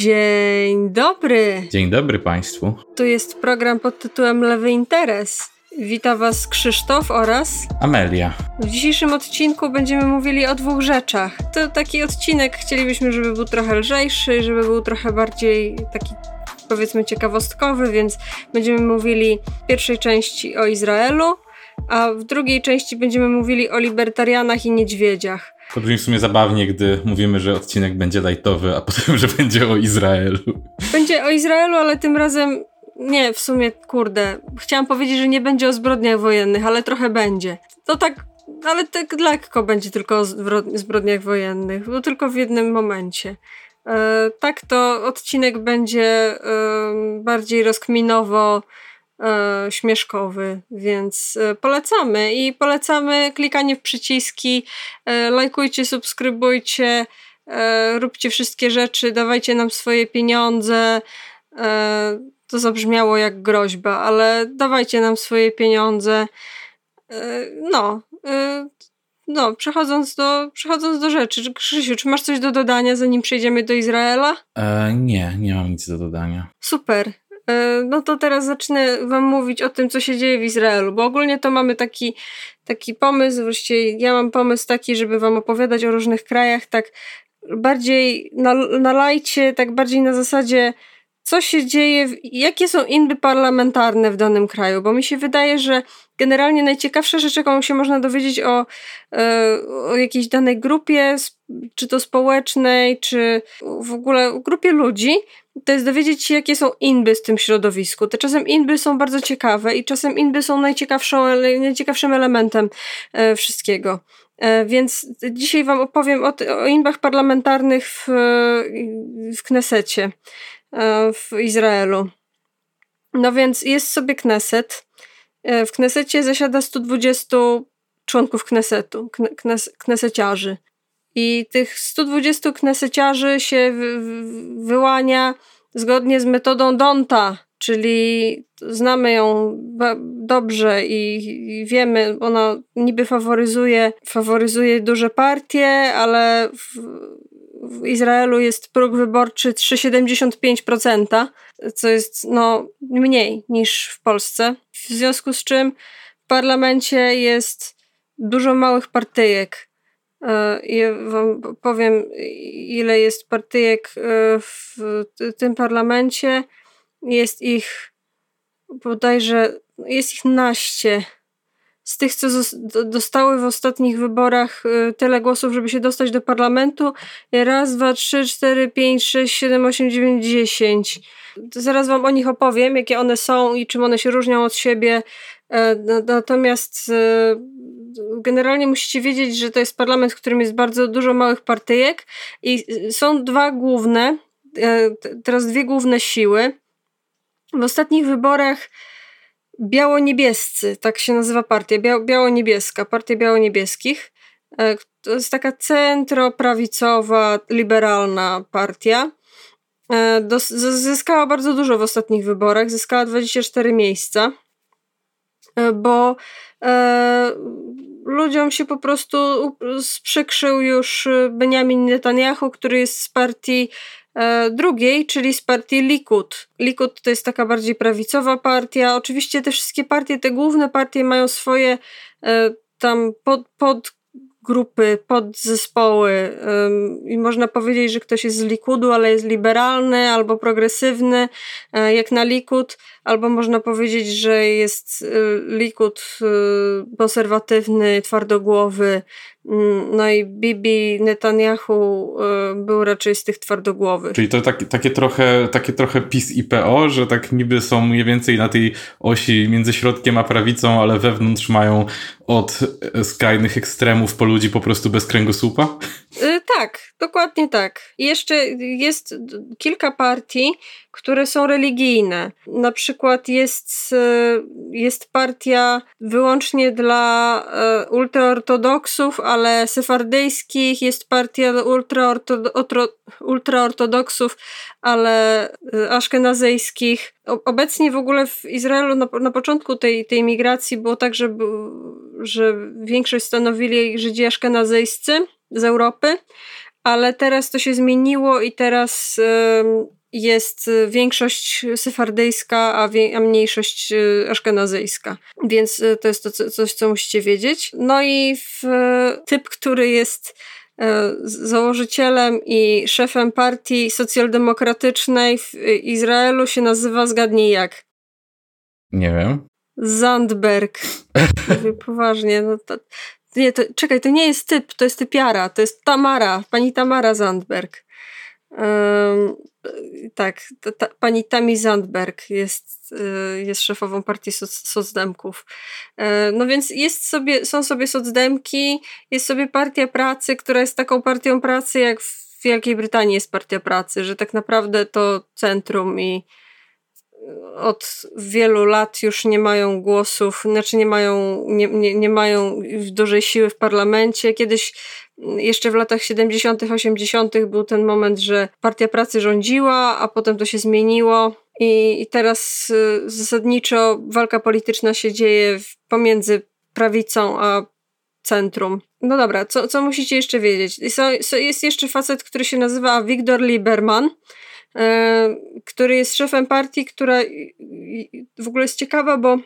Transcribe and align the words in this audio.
Dzień 0.00 0.90
dobry. 0.90 1.62
Dzień 1.70 1.90
dobry 1.90 2.18
Państwu. 2.18 2.74
Tu 2.96 3.04
jest 3.04 3.40
program 3.40 3.80
pod 3.80 3.98
tytułem 3.98 4.42
Lewy 4.42 4.70
Interes. 4.70 5.50
Wita 5.78 6.16
Was 6.16 6.48
Krzysztof 6.48 7.10
oraz 7.10 7.66
Amelia. 7.80 8.34
W 8.58 8.66
dzisiejszym 8.66 9.12
odcinku 9.12 9.70
będziemy 9.70 10.04
mówili 10.04 10.46
o 10.46 10.54
dwóch 10.54 10.80
rzeczach. 10.80 11.38
To 11.54 11.68
taki 11.68 12.02
odcinek 12.02 12.56
chcielibyśmy, 12.56 13.12
żeby 13.12 13.32
był 13.32 13.44
trochę 13.44 13.74
lżejszy, 13.74 14.42
żeby 14.42 14.60
był 14.60 14.82
trochę 14.82 15.12
bardziej 15.12 15.76
taki 15.92 16.14
powiedzmy 16.68 17.04
ciekawostkowy, 17.04 17.92
więc 17.92 18.18
będziemy 18.52 18.80
mówili 18.80 19.38
w 19.64 19.66
pierwszej 19.66 19.98
części 19.98 20.56
o 20.56 20.66
Izraelu, 20.66 21.34
a 21.88 22.12
w 22.12 22.24
drugiej 22.24 22.62
części 22.62 22.96
będziemy 22.96 23.28
mówili 23.28 23.70
o 23.70 23.78
libertarianach 23.78 24.66
i 24.66 24.70
niedźwiedziach. 24.70 25.59
To 25.74 25.80
brzmi 25.80 25.98
w 25.98 26.00
sumie 26.00 26.18
zabawnie, 26.18 26.66
gdy 26.66 27.00
mówimy, 27.04 27.40
że 27.40 27.54
odcinek 27.54 27.98
będzie 27.98 28.20
lightowy, 28.20 28.76
a 28.76 28.80
potem, 28.90 29.18
że 29.18 29.28
będzie 29.28 29.68
o 29.68 29.76
Izraelu. 29.76 30.38
Będzie 30.92 31.24
o 31.24 31.30
Izraelu, 31.30 31.76
ale 31.76 31.96
tym 31.96 32.16
razem 32.16 32.64
nie, 32.96 33.32
w 33.32 33.38
sumie, 33.38 33.72
kurde. 33.72 34.38
Chciałam 34.58 34.86
powiedzieć, 34.86 35.18
że 35.18 35.28
nie 35.28 35.40
będzie 35.40 35.68
o 35.68 35.72
zbrodniach 35.72 36.20
wojennych, 36.20 36.66
ale 36.66 36.82
trochę 36.82 37.10
będzie. 37.10 37.58
To 37.84 37.96
tak, 37.96 38.14
ale 38.64 38.86
tak 38.86 39.20
lekko 39.20 39.62
będzie 39.62 39.90
tylko 39.90 40.18
o 40.18 40.24
zbrodniach 40.74 41.22
wojennych, 41.22 41.90
bo 41.90 42.00
tylko 42.00 42.28
w 42.28 42.34
jednym 42.34 42.72
momencie. 42.72 43.36
E, 43.86 44.30
tak 44.40 44.60
to 44.60 45.04
odcinek 45.04 45.58
będzie 45.58 46.04
e, 46.04 46.40
bardziej 47.22 47.62
rozkminowo 47.62 48.62
e, 49.20 49.66
śmieszkowy, 49.70 50.60
więc 50.70 51.38
e, 51.40 51.54
polecamy 51.54 52.34
i 52.34 52.52
polecamy 52.52 53.32
klikanie 53.34 53.76
w 53.76 53.80
przyciski, 53.80 54.66
e, 55.04 55.30
lajkujcie, 55.30 55.84
subskrybujcie, 55.84 57.06
e, 57.46 57.98
róbcie 57.98 58.30
wszystkie 58.30 58.70
rzeczy, 58.70 59.12
dawajcie 59.12 59.54
nam 59.54 59.70
swoje 59.70 60.06
pieniądze. 60.06 61.00
To 62.46 62.58
zabrzmiało 62.58 63.16
jak 63.16 63.42
groźba, 63.42 63.98
ale 63.98 64.46
dawajcie 64.46 65.00
nam 65.00 65.16
swoje 65.16 65.52
pieniądze. 65.52 66.26
No, 67.70 68.02
no, 69.28 69.54
przechodząc 69.54 70.14
do, 70.14 70.50
przechodząc 70.52 71.00
do 71.00 71.10
rzeczy. 71.10 71.52
Krzysiu, 71.52 71.96
czy 71.96 72.08
masz 72.08 72.22
coś 72.22 72.40
do 72.40 72.52
dodania, 72.52 72.96
zanim 72.96 73.22
przejdziemy 73.22 73.62
do 73.62 73.74
Izraela? 73.74 74.36
E, 74.54 74.94
nie, 74.94 75.36
nie 75.38 75.54
mam 75.54 75.70
nic 75.70 75.88
do 75.88 75.98
dodania. 75.98 76.46
Super. 76.60 77.12
E, 77.50 77.82
no 77.84 78.02
to 78.02 78.16
teraz 78.16 78.44
zacznę 78.44 79.06
wam 79.06 79.24
mówić 79.24 79.62
o 79.62 79.68
tym, 79.68 79.90
co 79.90 80.00
się 80.00 80.18
dzieje 80.18 80.38
w 80.38 80.42
Izraelu, 80.42 80.92
bo 80.92 81.04
ogólnie 81.04 81.38
to 81.38 81.50
mamy 81.50 81.74
taki, 81.74 82.14
taki 82.64 82.94
pomysł, 82.94 83.42
właściwie 83.42 83.98
ja 83.98 84.12
mam 84.12 84.30
pomysł 84.30 84.66
taki, 84.66 84.96
żeby 84.96 85.18
wam 85.18 85.36
opowiadać 85.36 85.84
o 85.84 85.90
różnych 85.90 86.24
krajach, 86.24 86.66
tak 86.66 86.92
bardziej 87.56 88.30
na, 88.36 88.54
na 88.54 88.92
lajcie, 88.92 89.52
tak 89.52 89.74
bardziej 89.74 90.00
na 90.00 90.14
zasadzie 90.14 90.72
co 91.30 91.40
się 91.40 91.66
dzieje, 91.66 92.08
jakie 92.22 92.68
są 92.68 92.84
inby 92.84 93.16
parlamentarne 93.16 94.10
w 94.10 94.16
danym 94.16 94.48
kraju, 94.48 94.82
bo 94.82 94.92
mi 94.92 95.02
się 95.02 95.16
wydaje, 95.16 95.58
że 95.58 95.82
generalnie 96.18 96.62
najciekawsza 96.62 97.18
rzecz, 97.18 97.36
jaką 97.36 97.62
się 97.62 97.74
można 97.74 98.00
dowiedzieć 98.00 98.40
o, 98.40 98.66
e, 99.12 99.56
o 99.88 99.96
jakiejś 99.96 100.28
danej 100.28 100.60
grupie, 100.60 101.16
czy 101.74 101.88
to 101.88 102.00
społecznej, 102.00 102.98
czy 103.00 103.42
w 103.80 103.92
ogóle 103.92 104.40
grupie 104.44 104.72
ludzi, 104.72 105.14
to 105.64 105.72
jest 105.72 105.84
dowiedzieć 105.84 106.24
się, 106.24 106.34
jakie 106.34 106.56
są 106.56 106.70
inby 106.80 107.14
w 107.14 107.22
tym 107.22 107.38
środowisku. 107.38 108.06
Te 108.06 108.18
czasem 108.18 108.46
inby 108.46 108.78
są 108.78 108.98
bardzo 108.98 109.20
ciekawe 109.20 109.76
i 109.76 109.84
czasem 109.84 110.18
inby 110.18 110.42
są 110.42 110.60
najciekawszym 110.60 112.12
elementem 112.12 112.70
e, 113.12 113.36
wszystkiego. 113.36 114.00
E, 114.38 114.64
więc 114.64 115.06
dzisiaj 115.30 115.64
Wam 115.64 115.80
opowiem 115.80 116.24
o, 116.24 116.32
o 116.62 116.66
inbach 116.66 116.98
parlamentarnych 116.98 117.86
w, 117.88 118.06
w 119.36 119.42
Knesecie. 119.42 120.10
E, 120.72 121.12
w 121.12 121.32
Izraelu. 121.40 122.08
No 123.12 123.32
więc 123.32 123.62
jest 123.62 123.90
sobie 123.90 124.14
Kneset. 124.14 124.86
E, 125.42 125.66
w 125.66 125.72
Knesecie 125.72 126.22
zasiada 126.22 126.62
120 126.62 127.36
członków 128.04 128.44
Knesetu, 128.44 129.10
knes, 129.36 129.70
kneseciarzy. 129.78 130.56
I 131.14 131.46
tych 131.50 131.78
120 131.78 132.52
kneseciarzy 132.52 133.40
się 133.40 133.72
wyłania 134.56 135.34
zgodnie 135.74 136.20
z 136.20 136.24
metodą 136.24 136.76
Donta, 136.76 137.38
czyli 137.58 138.36
znamy 138.62 139.12
ją 139.12 139.56
dobrze 140.26 140.86
i, 140.86 141.64
wiemy, 141.66 142.16
ona 142.20 142.56
niby 142.76 143.04
faworyzuje, 143.04 143.92
faworyzuje 144.06 144.80
duże 144.80 145.10
partie, 145.10 145.66
ale 145.94 146.48
w, 146.58 146.80
w 147.70 147.86
Izraelu 147.86 148.40
jest 148.40 148.72
próg 148.72 148.96
wyborczy 148.96 149.52
3,75%, 149.52 151.26
co 151.74 151.88
jest 151.88 152.24
no, 152.24 152.68
mniej 152.80 153.44
niż 153.48 153.88
w 153.88 154.00
Polsce. 154.00 154.54
W 154.72 154.88
związku 154.88 155.32
z 155.32 155.44
czym 155.44 155.72
w 156.24 156.26
parlamencie 156.26 156.98
jest 157.14 157.76
dużo 158.18 158.54
małych 158.54 158.88
partyjek. 158.88 159.68
E, 160.22 160.60
ja 160.66 160.94
wam 160.94 161.42
powiem, 161.62 162.04
ile 162.52 163.00
jest 163.00 163.28
partyjek 163.28 163.90
e, 163.96 164.00
w 164.40 164.76
tym 165.38 165.54
parlamencie. 165.54 166.44
Jest 167.02 167.42
ich 167.42 167.92
bodajże, 168.84 169.60
jest 169.86 170.14
ich 170.14 170.24
naście 170.24 171.04
z 171.90 171.96
tych, 171.96 172.14
co 172.14 172.28
dostały 172.84 173.40
w 173.40 173.44
ostatnich 173.44 173.98
wyborach 173.98 174.66
y, 174.66 174.92
tyle 174.92 175.20
głosów, 175.20 175.52
żeby 175.52 175.68
się 175.68 175.80
dostać 175.80 176.10
do 176.10 176.20
parlamentu. 176.20 176.92
Raz, 177.32 177.76
dwa, 177.76 177.92
trzy, 177.92 178.26
cztery, 178.26 178.68
pięć, 178.68 179.04
sześć, 179.04 179.34
siedem, 179.34 179.66
osiem, 179.66 179.90
dziewięć, 179.90 180.24
dziesięć. 180.24 181.00
Zaraz 181.54 181.88
wam 181.88 182.04
o 182.04 182.10
nich 182.10 182.28
opowiem, 182.28 182.76
jakie 182.76 182.98
one 182.98 183.16
są 183.16 183.54
i 183.54 183.66
czym 183.66 183.84
one 183.84 183.98
się 183.98 184.10
różnią 184.10 184.44
od 184.44 184.54
siebie. 184.54 185.02
E, 185.48 185.76
natomiast 186.06 186.88
e, 186.88 187.36
generalnie 188.16 188.66
musicie 188.66 189.00
wiedzieć, 189.00 189.36
że 189.36 189.50
to 189.50 189.58
jest 189.58 189.76
parlament, 189.76 190.12
w 190.12 190.16
którym 190.16 190.40
jest 190.40 190.54
bardzo 190.54 190.88
dużo 190.88 191.14
małych 191.14 191.40
partyjek 191.40 192.06
i 192.42 192.64
są 192.92 193.24
dwa 193.24 193.50
główne, 193.50 194.18
e, 194.58 194.90
teraz 195.24 195.46
dwie 195.46 195.64
główne 195.64 196.00
siły. 196.00 196.52
W 197.52 197.64
ostatnich 197.64 198.06
wyborach 198.06 198.68
biało-niebiescy, 199.60 200.76
tak 200.76 200.98
się 200.98 201.12
nazywa 201.12 201.42
partia, 201.42 201.78
Bia 201.78 202.00
biało-niebieska, 202.00 202.84
partia 202.84 203.16
biało-niebieskich. 203.16 204.12
E, 204.58 204.76
to 205.00 205.10
jest 205.10 205.30
taka 205.30 205.52
centroprawicowa, 205.52 207.38
liberalna 207.50 208.44
partia. 208.50 209.10
E, 209.92 210.28
zyskała 210.70 211.26
bardzo 211.26 211.54
dużo 211.54 211.78
w 211.78 211.82
ostatnich 211.82 212.24
wyborach, 212.24 212.70
zyskała 212.70 213.06
24 213.06 213.72
miejsca, 213.72 214.32
e, 215.56 215.72
bo 215.72 216.16
ludziom 218.04 218.50
się 218.50 218.64
po 218.64 218.76
prostu 218.76 219.16
sprzykrzył 219.82 220.60
już 220.60 221.08
Benjamin 221.30 221.84
Netanyahu, 221.84 222.50
który 222.50 222.78
jest 222.78 223.00
z 223.00 223.08
partii 223.08 223.70
drugiej, 224.50 225.06
czyli 225.06 225.34
z 225.34 225.42
partii 225.42 225.82
Likud. 225.82 226.48
Likud 226.58 227.02
to 227.02 227.10
jest 227.10 227.24
taka 227.24 227.46
bardziej 227.46 227.74
prawicowa 227.74 228.36
partia. 228.36 228.96
Oczywiście 228.96 229.42
te 229.42 229.50
wszystkie 229.50 229.84
partie, 229.84 230.18
te 230.18 230.30
główne 230.30 230.68
partie 230.68 231.04
mają 231.04 231.28
swoje 231.28 231.78
e, 232.22 232.50
tam 232.78 233.12
pod, 233.24 233.48
pod 233.58 233.92
grupy, 234.42 234.98
podzespoły 235.06 236.38
i 237.04 237.18
można 237.18 237.48
powiedzieć, 237.48 237.92
że 237.92 238.00
ktoś 238.00 238.24
jest 238.24 238.36
z 238.36 238.42
Likudu, 238.42 238.92
ale 238.92 239.10
jest 239.10 239.24
liberalny 239.24 240.08
albo 240.08 240.36
progresywny, 240.36 241.28
e, 241.72 241.94
jak 241.94 242.12
na 242.12 242.24
Likud, 242.24 242.78
albo 243.04 243.28
można 243.28 243.60
powiedzieć, 243.60 244.08
że 244.08 244.46
jest 244.46 245.06
Likud 245.46 246.18
konserwatywny, 246.98 248.02
twardogłowy, 248.02 249.02
no 249.92 250.10
i 250.10 250.24
Bibi 250.24 250.98
Netanyahu 251.02 252.16
y, 252.20 252.54
był 252.54 252.84
raczej 252.84 253.14
z 253.14 253.24
tych 253.24 253.38
twardogłowych. 253.38 254.12
Czyli 254.12 254.28
to 254.28 254.40
tak, 254.40 254.64
takie, 254.64 254.90
trochę, 254.90 255.48
takie 255.52 255.72
trochę 255.72 256.00
PiS 256.00 256.30
i 256.30 256.44
PO, 256.44 256.88
że 256.88 257.06
tak 257.06 257.32
niby 257.32 257.60
są 257.60 257.80
mniej 257.80 258.04
więcej 258.04 258.38
na 258.38 258.48
tej 258.48 258.74
osi 259.00 259.48
między 259.48 259.72
środkiem 259.72 260.18
a 260.18 260.24
prawicą, 260.24 260.82
ale 260.82 260.98
wewnątrz 260.98 261.48
mają 261.48 261.86
od 262.26 262.58
skrajnych 263.02 263.56
ekstremów 263.56 264.14
po 264.14 264.24
ludzi 264.24 264.50
po 264.50 264.60
prostu 264.60 264.90
bez 264.90 265.06
kręgosłupa? 265.06 265.78
Y, 266.22 266.40
tak, 266.58 266.78
dokładnie 267.00 267.48
tak. 267.48 267.80
I 267.98 268.04
jeszcze 268.04 268.34
jest 268.58 269.14
kilka 269.58 269.92
partii, 269.92 270.52
które 270.90 271.26
są 271.26 271.46
religijne. 271.46 272.32
Na 272.46 272.72
przykład 272.72 273.28
jest, 273.28 273.92
y, 273.92 274.42
jest 274.70 275.12
partia 275.12 275.82
wyłącznie 276.00 276.72
dla 276.72 277.44
ultraortodoksów, 277.90 279.20
ale 279.20 279.66
sefardyjskich, 279.66 280.82
jest 280.82 281.08
partia 281.08 281.54
ultraortodoksów, 283.20 284.38
ale 284.82 285.48
y, 285.74 285.90
aszkenazyjskich. 285.90 287.14
Obecnie 287.44 287.90
w 287.90 287.96
ogóle 287.96 288.26
w 288.26 288.44
Izraelu 288.44 288.94
na, 288.94 289.08
na 289.20 289.30
początku 289.30 289.76
tej, 289.76 290.06
tej 290.06 290.22
migracji 290.22 290.76
było 290.76 290.96
tak, 290.96 291.14
że, 291.14 291.36
że 292.20 292.54
większość 292.82 293.24
stanowili 293.24 293.98
Żydzi 293.98 294.26
aszkenazyjscy 294.26 295.26
z 295.50 295.64
Europy, 295.64 296.18
ale 296.84 297.14
teraz 297.14 297.50
to 297.50 297.58
się 297.58 297.74
zmieniło 297.74 298.40
i 298.40 298.52
teraz 298.52 299.20
jest 300.12 300.70
większość 300.88 301.66
syfardyjska, 301.76 302.58
a, 302.58 302.88
a 303.14 303.20
mniejszość 303.20 303.92
aszkenazyjska. 304.30 305.16
Więc 305.44 305.82
to 306.00 306.08
jest 306.08 306.22
to 306.22 306.50
coś, 306.50 306.72
co 306.72 306.88
musicie 306.88 307.20
wiedzieć. 307.20 307.72
No 307.74 308.02
i 308.02 308.36
w, 308.36 308.62
typ, 309.26 309.48
który 309.48 309.88
jest 309.88 310.34
założycielem 311.22 312.40
i 312.46 312.88
szefem 312.88 313.32
partii 313.32 313.90
socjaldemokratycznej 313.90 315.38
w 315.38 315.54
Izraelu 315.82 316.46
się 316.46 316.62
nazywa, 316.62 317.06
zgadnij 317.06 317.50
jak? 317.50 317.84
Nie 318.92 319.10
wiem. 319.10 319.46
Zandberg. 319.76 320.80
Mówię 321.48 321.72
poważnie, 321.72 322.42
no 322.42 322.58
to, 322.58 322.76
nie, 323.36 323.52
to, 323.52 323.62
czekaj, 323.74 324.00
to 324.00 324.08
nie 324.08 324.26
jest 324.26 324.48
typ, 324.48 324.74
to 324.74 324.84
jest 324.84 324.98
typiara, 324.98 325.48
to 325.48 325.60
jest 325.60 325.84
Tamara, 325.84 326.44
pani 326.50 326.72
Tamara 326.72 327.14
Zandberg. 327.14 327.84
Um, 328.50 329.36
tak, 330.14 330.40
ta, 330.60 330.72
ta, 330.72 330.88
pani 331.00 331.24
Tami 331.24 331.56
Zandberg 331.56 332.30
jest, 332.30 332.92
y, 332.92 333.44
jest 333.44 333.62
szefową 333.62 334.02
partii 334.02 334.32
soc, 334.32 334.68
socdemków. 334.68 335.46
E, 335.96 336.32
no 336.32 336.46
więc 336.46 336.70
jest 336.70 337.08
sobie, 337.08 337.46
są 337.46 337.62
sobie 337.62 337.86
socdemki, 337.86 338.80
jest 339.10 339.26
sobie 339.26 339.46
partia 339.46 339.86
pracy, 339.86 340.36
która 340.36 340.60
jest 340.60 340.76
taką 340.76 341.02
partią 341.02 341.40
pracy, 341.40 341.80
jak 341.80 342.00
w 342.00 342.42
Wielkiej 342.44 342.76
Brytanii 342.76 343.14
jest 343.14 343.32
partia 343.32 343.60
pracy, 343.60 344.04
że 344.04 344.16
tak 344.16 344.34
naprawdę 344.34 344.86
to 344.86 345.24
centrum 345.34 346.00
i 346.00 346.24
od 347.56 348.02
wielu 348.16 348.64
lat 348.64 349.02
już 349.02 349.24
nie 349.24 349.38
mają 349.38 349.82
głosów, 349.82 350.42
znaczy 350.44 350.76
nie 350.76 350.86
mają, 350.86 351.44
nie, 351.48 351.66
nie, 351.66 351.94
nie 351.94 352.08
mają 352.08 352.62
dużej 352.90 353.22
siły 353.22 353.50
w 353.50 353.56
parlamencie. 353.56 354.34
Kiedyś 354.34 354.72
jeszcze 355.36 355.70
w 355.70 355.74
latach 355.74 356.02
70., 356.02 356.62
80. 356.62 357.46
był 357.46 357.64
ten 357.64 357.84
moment, 357.84 358.18
że 358.18 358.48
Partia 358.60 358.88
Pracy 358.88 359.20
rządziła, 359.20 359.98
a 359.98 360.08
potem 360.08 360.36
to 360.36 360.44
się 360.44 360.58
zmieniło. 360.58 361.36
I, 361.60 362.02
i 362.02 362.06
teraz 362.06 362.70
y, 362.70 363.02
zasadniczo 363.06 364.00
walka 364.06 364.40
polityczna 364.40 364.94
się 364.94 365.12
dzieje 365.12 365.60
pomiędzy 365.88 366.42
prawicą 366.74 367.40
a 367.40 367.66
centrum. 368.22 368.80
No 369.00 369.16
dobra, 369.16 369.44
co, 369.44 369.68
co 369.68 369.82
musicie 369.82 370.16
jeszcze 370.16 370.40
wiedzieć? 370.40 370.78
Jest 371.32 371.62
jeszcze 371.62 371.88
facet, 371.88 372.24
który 372.24 372.44
się 372.44 372.58
nazywa 372.58 373.02
Wiktor 373.02 373.40
Lieberman 373.40 374.10
który 375.64 375.96
jest 375.96 376.16
szefem 376.16 376.46
partii, 376.46 376.84
która 376.84 377.20
w 378.38 378.48
ogóle 378.48 378.64
jest 378.64 378.78
ciekawa, 378.78 379.16
bo 379.16 379.38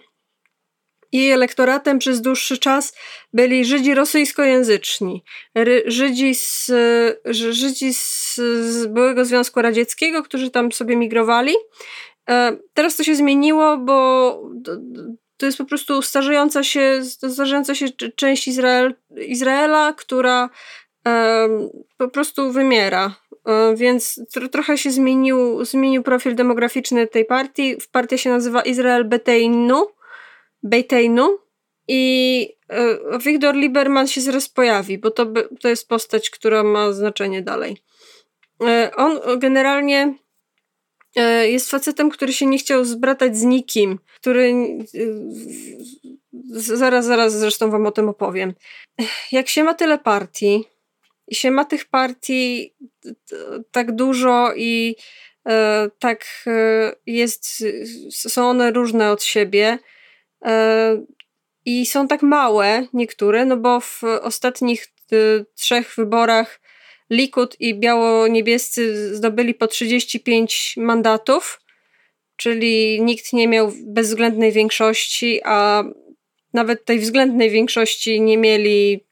jej 1.12 1.30
elektoratem 1.30 1.98
przez 1.98 2.20
dłuższy 2.20 2.58
czas 2.58 2.96
byli 3.32 3.64
Żydzi 3.64 3.94
rosyjskojęzyczni, 3.94 5.24
Żydzi 5.86 6.34
z, 6.34 6.70
Żydzi 7.30 7.94
z, 7.94 8.34
z 8.36 8.86
byłego 8.86 9.24
Związku 9.24 9.62
Radzieckiego, 9.62 10.22
którzy 10.22 10.50
tam 10.50 10.72
sobie 10.72 10.96
migrowali. 10.96 11.54
E, 12.30 12.56
teraz 12.74 12.96
to 12.96 13.04
się 13.04 13.16
zmieniło, 13.16 13.78
bo 13.78 14.40
to 15.36 15.46
jest 15.46 15.58
po 15.58 15.64
prostu 15.64 16.02
starzejąca 16.02 16.62
się, 16.62 17.00
starzejąca 17.30 17.74
się 17.74 17.86
część 18.16 18.48
Izrael, 18.48 18.94
Izraela, 19.16 19.92
która 19.92 20.50
po 21.96 22.08
prostu 22.08 22.52
wymiera. 22.52 23.14
E, 23.46 23.76
więc 23.76 24.20
trochę 24.52 24.78
się 24.78 24.90
zmienił, 24.90 25.64
zmienił 25.64 26.02
profil 26.02 26.34
demograficzny 26.34 27.06
tej 27.06 27.24
partii. 27.24 27.76
Partia 27.92 28.18
się 28.18 28.30
nazywa 28.30 28.62
Izrael 28.62 29.04
Beteinu, 29.04 29.86
Beteinu 30.62 31.38
i 31.88 32.48
e, 32.68 33.18
Wiktor 33.18 33.54
Lieberman 33.54 34.06
się 34.06 34.20
zaraz 34.20 34.48
pojawi, 34.48 34.98
bo 34.98 35.10
to, 35.10 35.26
to 35.60 35.68
jest 35.68 35.88
postać, 35.88 36.30
która 36.30 36.62
ma 36.62 36.92
znaczenie 36.92 37.42
dalej. 37.42 37.76
E, 38.62 38.90
on 38.96 39.38
generalnie 39.38 40.14
jest 41.44 41.70
facetem, 41.70 42.10
który 42.10 42.32
się 42.32 42.46
nie 42.46 42.58
chciał 42.58 42.84
zbratać 42.84 43.36
z 43.36 43.42
nikim, 43.42 43.98
który 44.20 44.54
zaraz, 46.50 47.06
zaraz 47.06 47.38
zresztą 47.38 47.70
wam 47.70 47.86
o 47.86 47.90
tym 47.90 48.08
opowiem. 48.08 48.54
Jak 49.32 49.48
się 49.48 49.64
ma 49.64 49.74
tyle 49.74 49.98
partii, 49.98 50.64
się 51.34 51.50
ma 51.50 51.64
tych 51.64 51.84
partii 51.84 52.74
tak 53.70 53.92
dużo 53.92 54.52
i 54.56 54.96
e, 55.48 55.90
tak 55.98 56.26
e, 56.46 56.92
jest, 57.06 57.64
są 58.10 58.48
one 58.50 58.72
różne 58.72 59.10
od 59.10 59.22
siebie 59.22 59.78
e, 60.44 61.04
i 61.64 61.86
są 61.86 62.08
tak 62.08 62.22
małe 62.22 62.86
niektóre, 62.92 63.44
no 63.44 63.56
bo 63.56 63.80
w 63.80 64.02
ostatnich 64.22 64.94
trzech 65.54 65.94
wyborach 65.96 66.60
Likud 67.10 67.56
i 67.60 67.74
biało-niebiescy 67.74 69.14
zdobyli 69.16 69.54
po 69.54 69.66
35 69.66 70.74
mandatów, 70.76 71.60
czyli 72.36 73.02
nikt 73.02 73.32
nie 73.32 73.48
miał 73.48 73.72
bezwzględnej 73.86 74.52
większości, 74.52 75.40
a 75.44 75.84
nawet 76.52 76.84
tej 76.84 76.98
względnej 76.98 77.50
większości 77.50 78.20
nie 78.20 78.38
mieli 78.38 79.04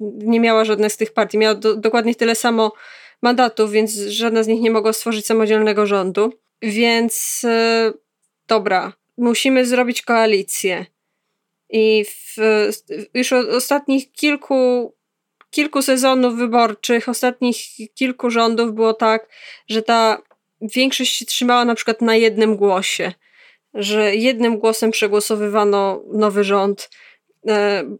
nie 0.00 0.40
miała 0.40 0.64
żadnej 0.64 0.90
z 0.90 0.96
tych 0.96 1.12
partii. 1.12 1.38
Miała 1.38 1.54
do, 1.54 1.76
dokładnie 1.76 2.14
tyle 2.14 2.34
samo 2.34 2.72
mandatów, 3.22 3.72
więc 3.72 3.92
żadna 3.94 4.42
z 4.42 4.48
nich 4.48 4.60
nie 4.60 4.70
mogła 4.70 4.92
stworzyć 4.92 5.26
samodzielnego 5.26 5.86
rządu. 5.86 6.32
Więc 6.62 7.42
yy, 7.42 7.92
dobra, 8.48 8.92
musimy 9.16 9.66
zrobić 9.66 10.02
koalicję. 10.02 10.86
I 11.70 12.04
w, 12.04 12.36
już 13.14 13.32
od 13.32 13.48
ostatnich 13.48 14.12
kilku, 14.12 14.92
kilku 15.50 15.82
sezonów 15.82 16.36
wyborczych, 16.36 17.08
ostatnich 17.08 17.56
kilku 17.94 18.30
rządów 18.30 18.74
było 18.74 18.94
tak, 18.94 19.28
że 19.68 19.82
ta 19.82 20.22
większość 20.60 21.16
się 21.16 21.24
trzymała 21.24 21.64
na 21.64 21.74
przykład 21.74 22.02
na 22.02 22.16
jednym 22.16 22.56
głosie, 22.56 23.12
że 23.74 24.16
jednym 24.16 24.58
głosem 24.58 24.90
przegłosowywano 24.90 26.02
nowy 26.12 26.44
rząd 26.44 26.88
E, 26.90 27.09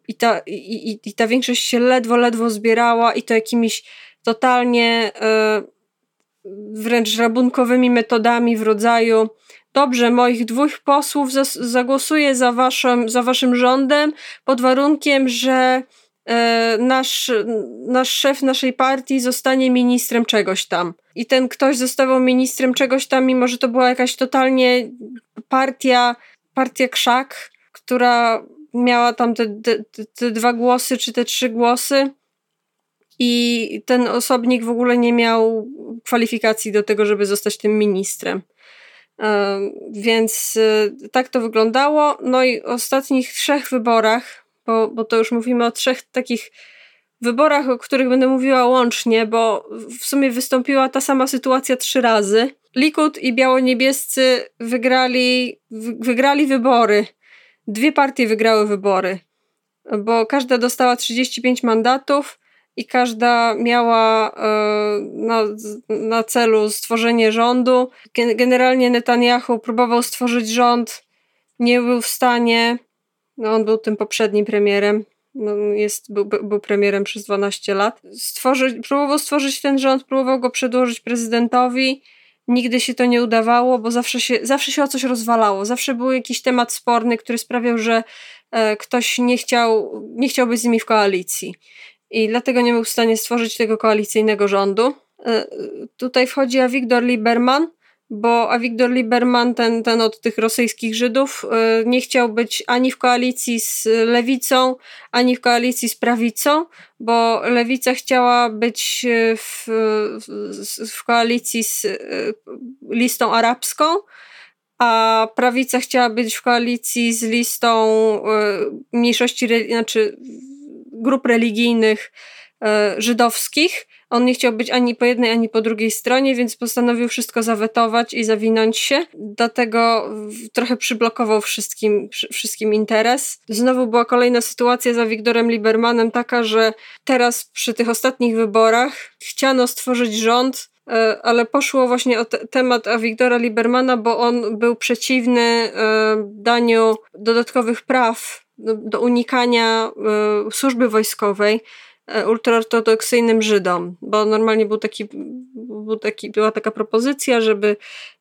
i 0.09 0.15
ta, 0.15 0.41
i, 0.47 0.99
i 1.05 1.15
ta 1.15 1.27
większość 1.27 1.67
się 1.67 1.79
ledwo, 1.79 2.17
ledwo 2.17 2.51
zbierała 2.51 3.13
i 3.13 3.23
to 3.23 3.35
jakimiś 3.35 3.85
totalnie 4.23 5.13
e, 5.21 5.63
wręcz 6.73 7.17
rabunkowymi 7.17 7.91
metodami 7.91 8.57
w 8.57 8.63
rodzaju 8.63 9.29
dobrze, 9.73 10.11
moich 10.11 10.45
dwóch 10.45 10.79
posłów 10.79 11.33
zagłosuje 11.55 12.35
za 12.35 12.53
waszym, 12.53 13.09
za 13.09 13.23
waszym 13.23 13.57
rządem 13.57 14.13
pod 14.45 14.61
warunkiem, 14.61 15.29
że 15.29 15.83
e, 16.25 16.77
nasz, 16.81 17.31
nasz 17.87 18.11
szef 18.11 18.43
naszej 18.43 18.73
partii 18.73 19.21
zostanie 19.21 19.71
ministrem 19.71 20.25
czegoś 20.25 20.67
tam. 20.67 20.95
I 21.15 21.27
ten 21.27 21.49
ktoś 21.49 21.77
zostawał 21.77 22.21
ministrem 22.21 22.75
czegoś 22.75 23.07
tam, 23.07 23.27
mimo 23.27 23.49
że 23.49 23.59
to 23.59 23.69
była 23.69 23.89
jakaś 23.89 24.17
totalnie 24.17 24.91
partia, 25.49 26.17
partia 26.55 26.89
krzak, 26.89 27.51
która 27.73 28.43
miała 28.75 29.13
tam 29.13 29.35
te, 29.35 29.47
te, 29.47 30.05
te 30.15 30.31
dwa 30.31 30.53
głosy, 30.53 30.99
czy 30.99 31.13
te 31.13 31.25
trzy 31.25 31.49
głosy 31.49 32.11
i 33.19 33.83
ten 33.87 34.09
osobnik 34.09 34.65
w 34.65 34.69
ogóle 34.69 34.99
nie 34.99 35.13
miał 35.13 35.69
kwalifikacji 36.05 36.73
do 36.73 36.83
tego, 36.83 37.07
żeby 37.07 37.27
zostać 37.27 37.59
tym 37.59 37.79
ministrem. 37.79 38.43
Więc 39.91 40.57
y, 40.57 41.09
tak 41.13 41.29
to 41.29 41.41
wyglądało. 41.41 42.19
No 42.23 42.45
i 42.45 42.61
w 42.61 42.65
ostatnich 42.65 43.33
trzech 43.33 43.71
wyborach, 43.71 44.47
bo, 44.67 44.89
bo 44.89 45.05
to 45.05 45.17
już 45.17 45.33
mówimy 45.33 45.65
o 45.65 45.71
trzech 45.71 46.03
takich 46.03 46.51
wyborach, 47.21 47.69
o 47.69 47.79
których 47.79 48.09
będę 48.09 48.29
mówiła 48.29 48.67
łącznie, 48.67 49.27
bo 49.27 49.69
w 50.01 50.05
sumie 50.05 50.31
wystąpiła 50.31 50.89
ta 50.89 51.01
sama 51.01 51.27
sytuacja 51.27 51.77
trzy 51.77 52.01
razy. 52.01 52.51
Likud 52.77 53.19
i 53.19 53.33
biało-niebiescy 53.33 54.49
wygrali, 54.61 55.61
wygrali 56.01 56.47
wybory 56.47 57.07
dwie 57.73 57.93
partie 57.93 58.27
wygrały 58.27 58.67
wybory, 58.67 59.19
bo 59.99 60.27
każda 60.27 60.59
dostała 60.59 60.97
35 60.97 61.63
mandatów 61.63 62.39
i 62.77 62.85
każda 62.85 63.55
miała 63.55 64.31
e, 64.31 65.01
na, 65.01 65.43
na 65.89 66.25
celu 66.25 66.71
stworzenie 66.71 67.33
rządu. 67.33 67.91
Generalnie 68.15 68.91
Netanyahu 68.91 69.59
próbował 69.59 70.03
stworzyć 70.03 70.49
rząd, 70.49 71.05
nie 71.59 71.81
był 71.81 72.01
w 72.01 72.07
stanie. 72.07 72.79
No, 73.37 73.55
on 73.55 73.65
był 73.65 73.79
tym 73.79 73.97
poprzednim 73.97 74.45
premierem. 74.45 75.05
No, 75.35 75.57
jest, 75.57 76.13
był, 76.13 76.25
był 76.25 76.61
premierem 76.61 77.05
przez 77.05 77.25
12 77.25 77.75
lat. 77.75 78.03
Stworzyć, 78.13 78.89
próbował 78.89 79.19
stworzyć 79.19 79.61
ten 79.61 79.79
rząd, 79.79 80.05
próbował 80.05 80.41
go 80.41 80.51
przedłożyć 80.51 81.01
prezydentowi 81.01 82.03
nigdy 82.51 82.81
się 82.81 82.95
to 82.95 83.07
nie 83.07 83.23
udawało, 83.23 83.79
bo 83.79 83.91
zawsze 83.91 84.21
się, 84.21 84.39
zawsze 84.43 84.73
się 84.73 84.83
o 84.83 84.89
coś 84.89 85.05
rozwalało. 85.05 85.65
Zawsze 85.65 85.95
był 85.95 86.13
jakiś 86.13 86.43
temat 86.43 86.73
sporny, 86.73 87.17
który 87.17 87.39
sprawiał, 87.39 87.79
że 87.79 88.05
e, 88.51 88.77
ktoś 88.77 89.19
nie 89.19 89.37
chciał, 89.37 90.03
nie 90.15 90.29
chciał 90.29 90.47
być 90.47 90.61
z 90.61 90.65
nimi 90.65 90.81
w 90.81 90.85
koalicji. 90.85 91.55
I 92.11 92.29
dlatego 92.29 92.61
nie 92.61 92.73
był 92.73 92.85
w 92.85 92.89
stanie 92.89 93.17
stworzyć 93.17 93.57
tego 93.57 93.79
koalicyjnego 93.79 94.49
rządu. 94.49 94.95
E, 95.27 95.47
tutaj 95.97 96.27
wchodzi 96.27 96.59
Wiktor 96.69 97.03
Lieberman, 97.03 97.69
bo 98.11 98.51
Avigdor 98.51 98.91
Lieberman, 98.91 99.55
ten, 99.55 99.83
ten 99.83 100.01
od 100.01 100.21
tych 100.21 100.39
rosyjskich 100.39 100.95
Żydów, 100.95 101.45
y, 101.83 101.85
nie 101.87 102.01
chciał 102.01 102.29
być 102.29 102.63
ani 102.67 102.91
w 102.93 102.99
koalicji 102.99 103.61
z 103.61 103.85
lewicą, 103.87 104.77
ani 105.13 105.37
w 105.37 105.41
koalicji 105.41 105.89
z 105.89 105.97
prawicą, 105.97 106.67
bo 107.01 107.41
lewica 107.45 107.95
chciała 107.95 108.51
być 108.51 109.05
y, 109.05 109.37
w, 109.37 109.65
w, 110.93 111.05
koalicji 111.05 111.65
z 111.65 111.85
y, 111.85 112.35
listą 112.91 113.35
arabską, 113.35 113.85
a 114.79 115.29
prawica 115.35 115.81
chciała 115.81 116.11
być 116.11 116.35
w 116.35 116.43
koalicji 116.43 117.13
z 117.13 117.23
listą 117.23 117.91
mniejszości, 118.93 119.49
znaczy 119.69 120.17
grup 120.93 121.27
religijnych 121.27 122.13
żydowskich 122.99 123.87
on 124.11 124.25
nie 124.25 124.35
chciał 124.35 124.53
być 124.53 124.71
ani 124.71 124.95
po 124.95 125.05
jednej, 125.05 125.31
ani 125.31 125.49
po 125.49 125.61
drugiej 125.61 125.91
stronie, 125.91 126.35
więc 126.35 126.57
postanowił 126.57 127.09
wszystko 127.09 127.43
zawetować 127.43 128.15
i 128.15 128.25
zawinąć 128.25 128.79
się. 128.79 129.07
Dlatego 129.15 130.11
trochę 130.53 130.77
przyblokował 130.77 131.41
wszystkim, 131.41 132.09
wszystkim 132.33 132.75
interes. 132.75 133.41
Znowu 133.49 133.87
była 133.87 134.05
kolejna 134.05 134.41
sytuacja 134.41 134.95
za 134.95 135.07
Wiktorem 135.07 135.51
Liebermanem 135.51 136.11
taka, 136.11 136.43
że 136.43 136.73
teraz 137.05 137.45
przy 137.45 137.75
tych 137.75 137.89
ostatnich 137.89 138.37
wyborach 138.37 138.93
chciano 139.23 139.67
stworzyć 139.67 140.15
rząd, 140.15 140.71
e, 140.91 141.19
ale 141.23 141.47
poszło 141.47 141.89
właśnie 141.89 142.21
o 142.21 142.25
te, 142.25 142.47
temat 142.47 142.85
Wiktora 142.99 143.37
Liebermana, 143.37 143.97
bo 143.97 144.19
on 144.19 144.59
był 144.59 144.77
przeciwny 144.77 145.41
e, 145.41 145.71
daniu 146.35 146.97
dodatkowych 147.15 147.83
praw 147.83 148.45
do, 148.59 148.75
do 148.75 149.01
unikania 149.01 149.91
e, 150.47 150.51
służby 150.51 150.89
wojskowej. 150.89 151.61
E, 152.11 152.29
ultraortodoksyjnym 152.29 153.43
Żydom, 153.43 153.97
bo 154.03 154.25
normalnie 154.25 154.67
był 154.67 154.79
taki, 154.79 155.09
był 155.55 155.97
taki, 155.97 156.31
była 156.31 156.53
taka 156.53 156.71
propozycja, 156.71 157.41
żeby, 157.41 157.77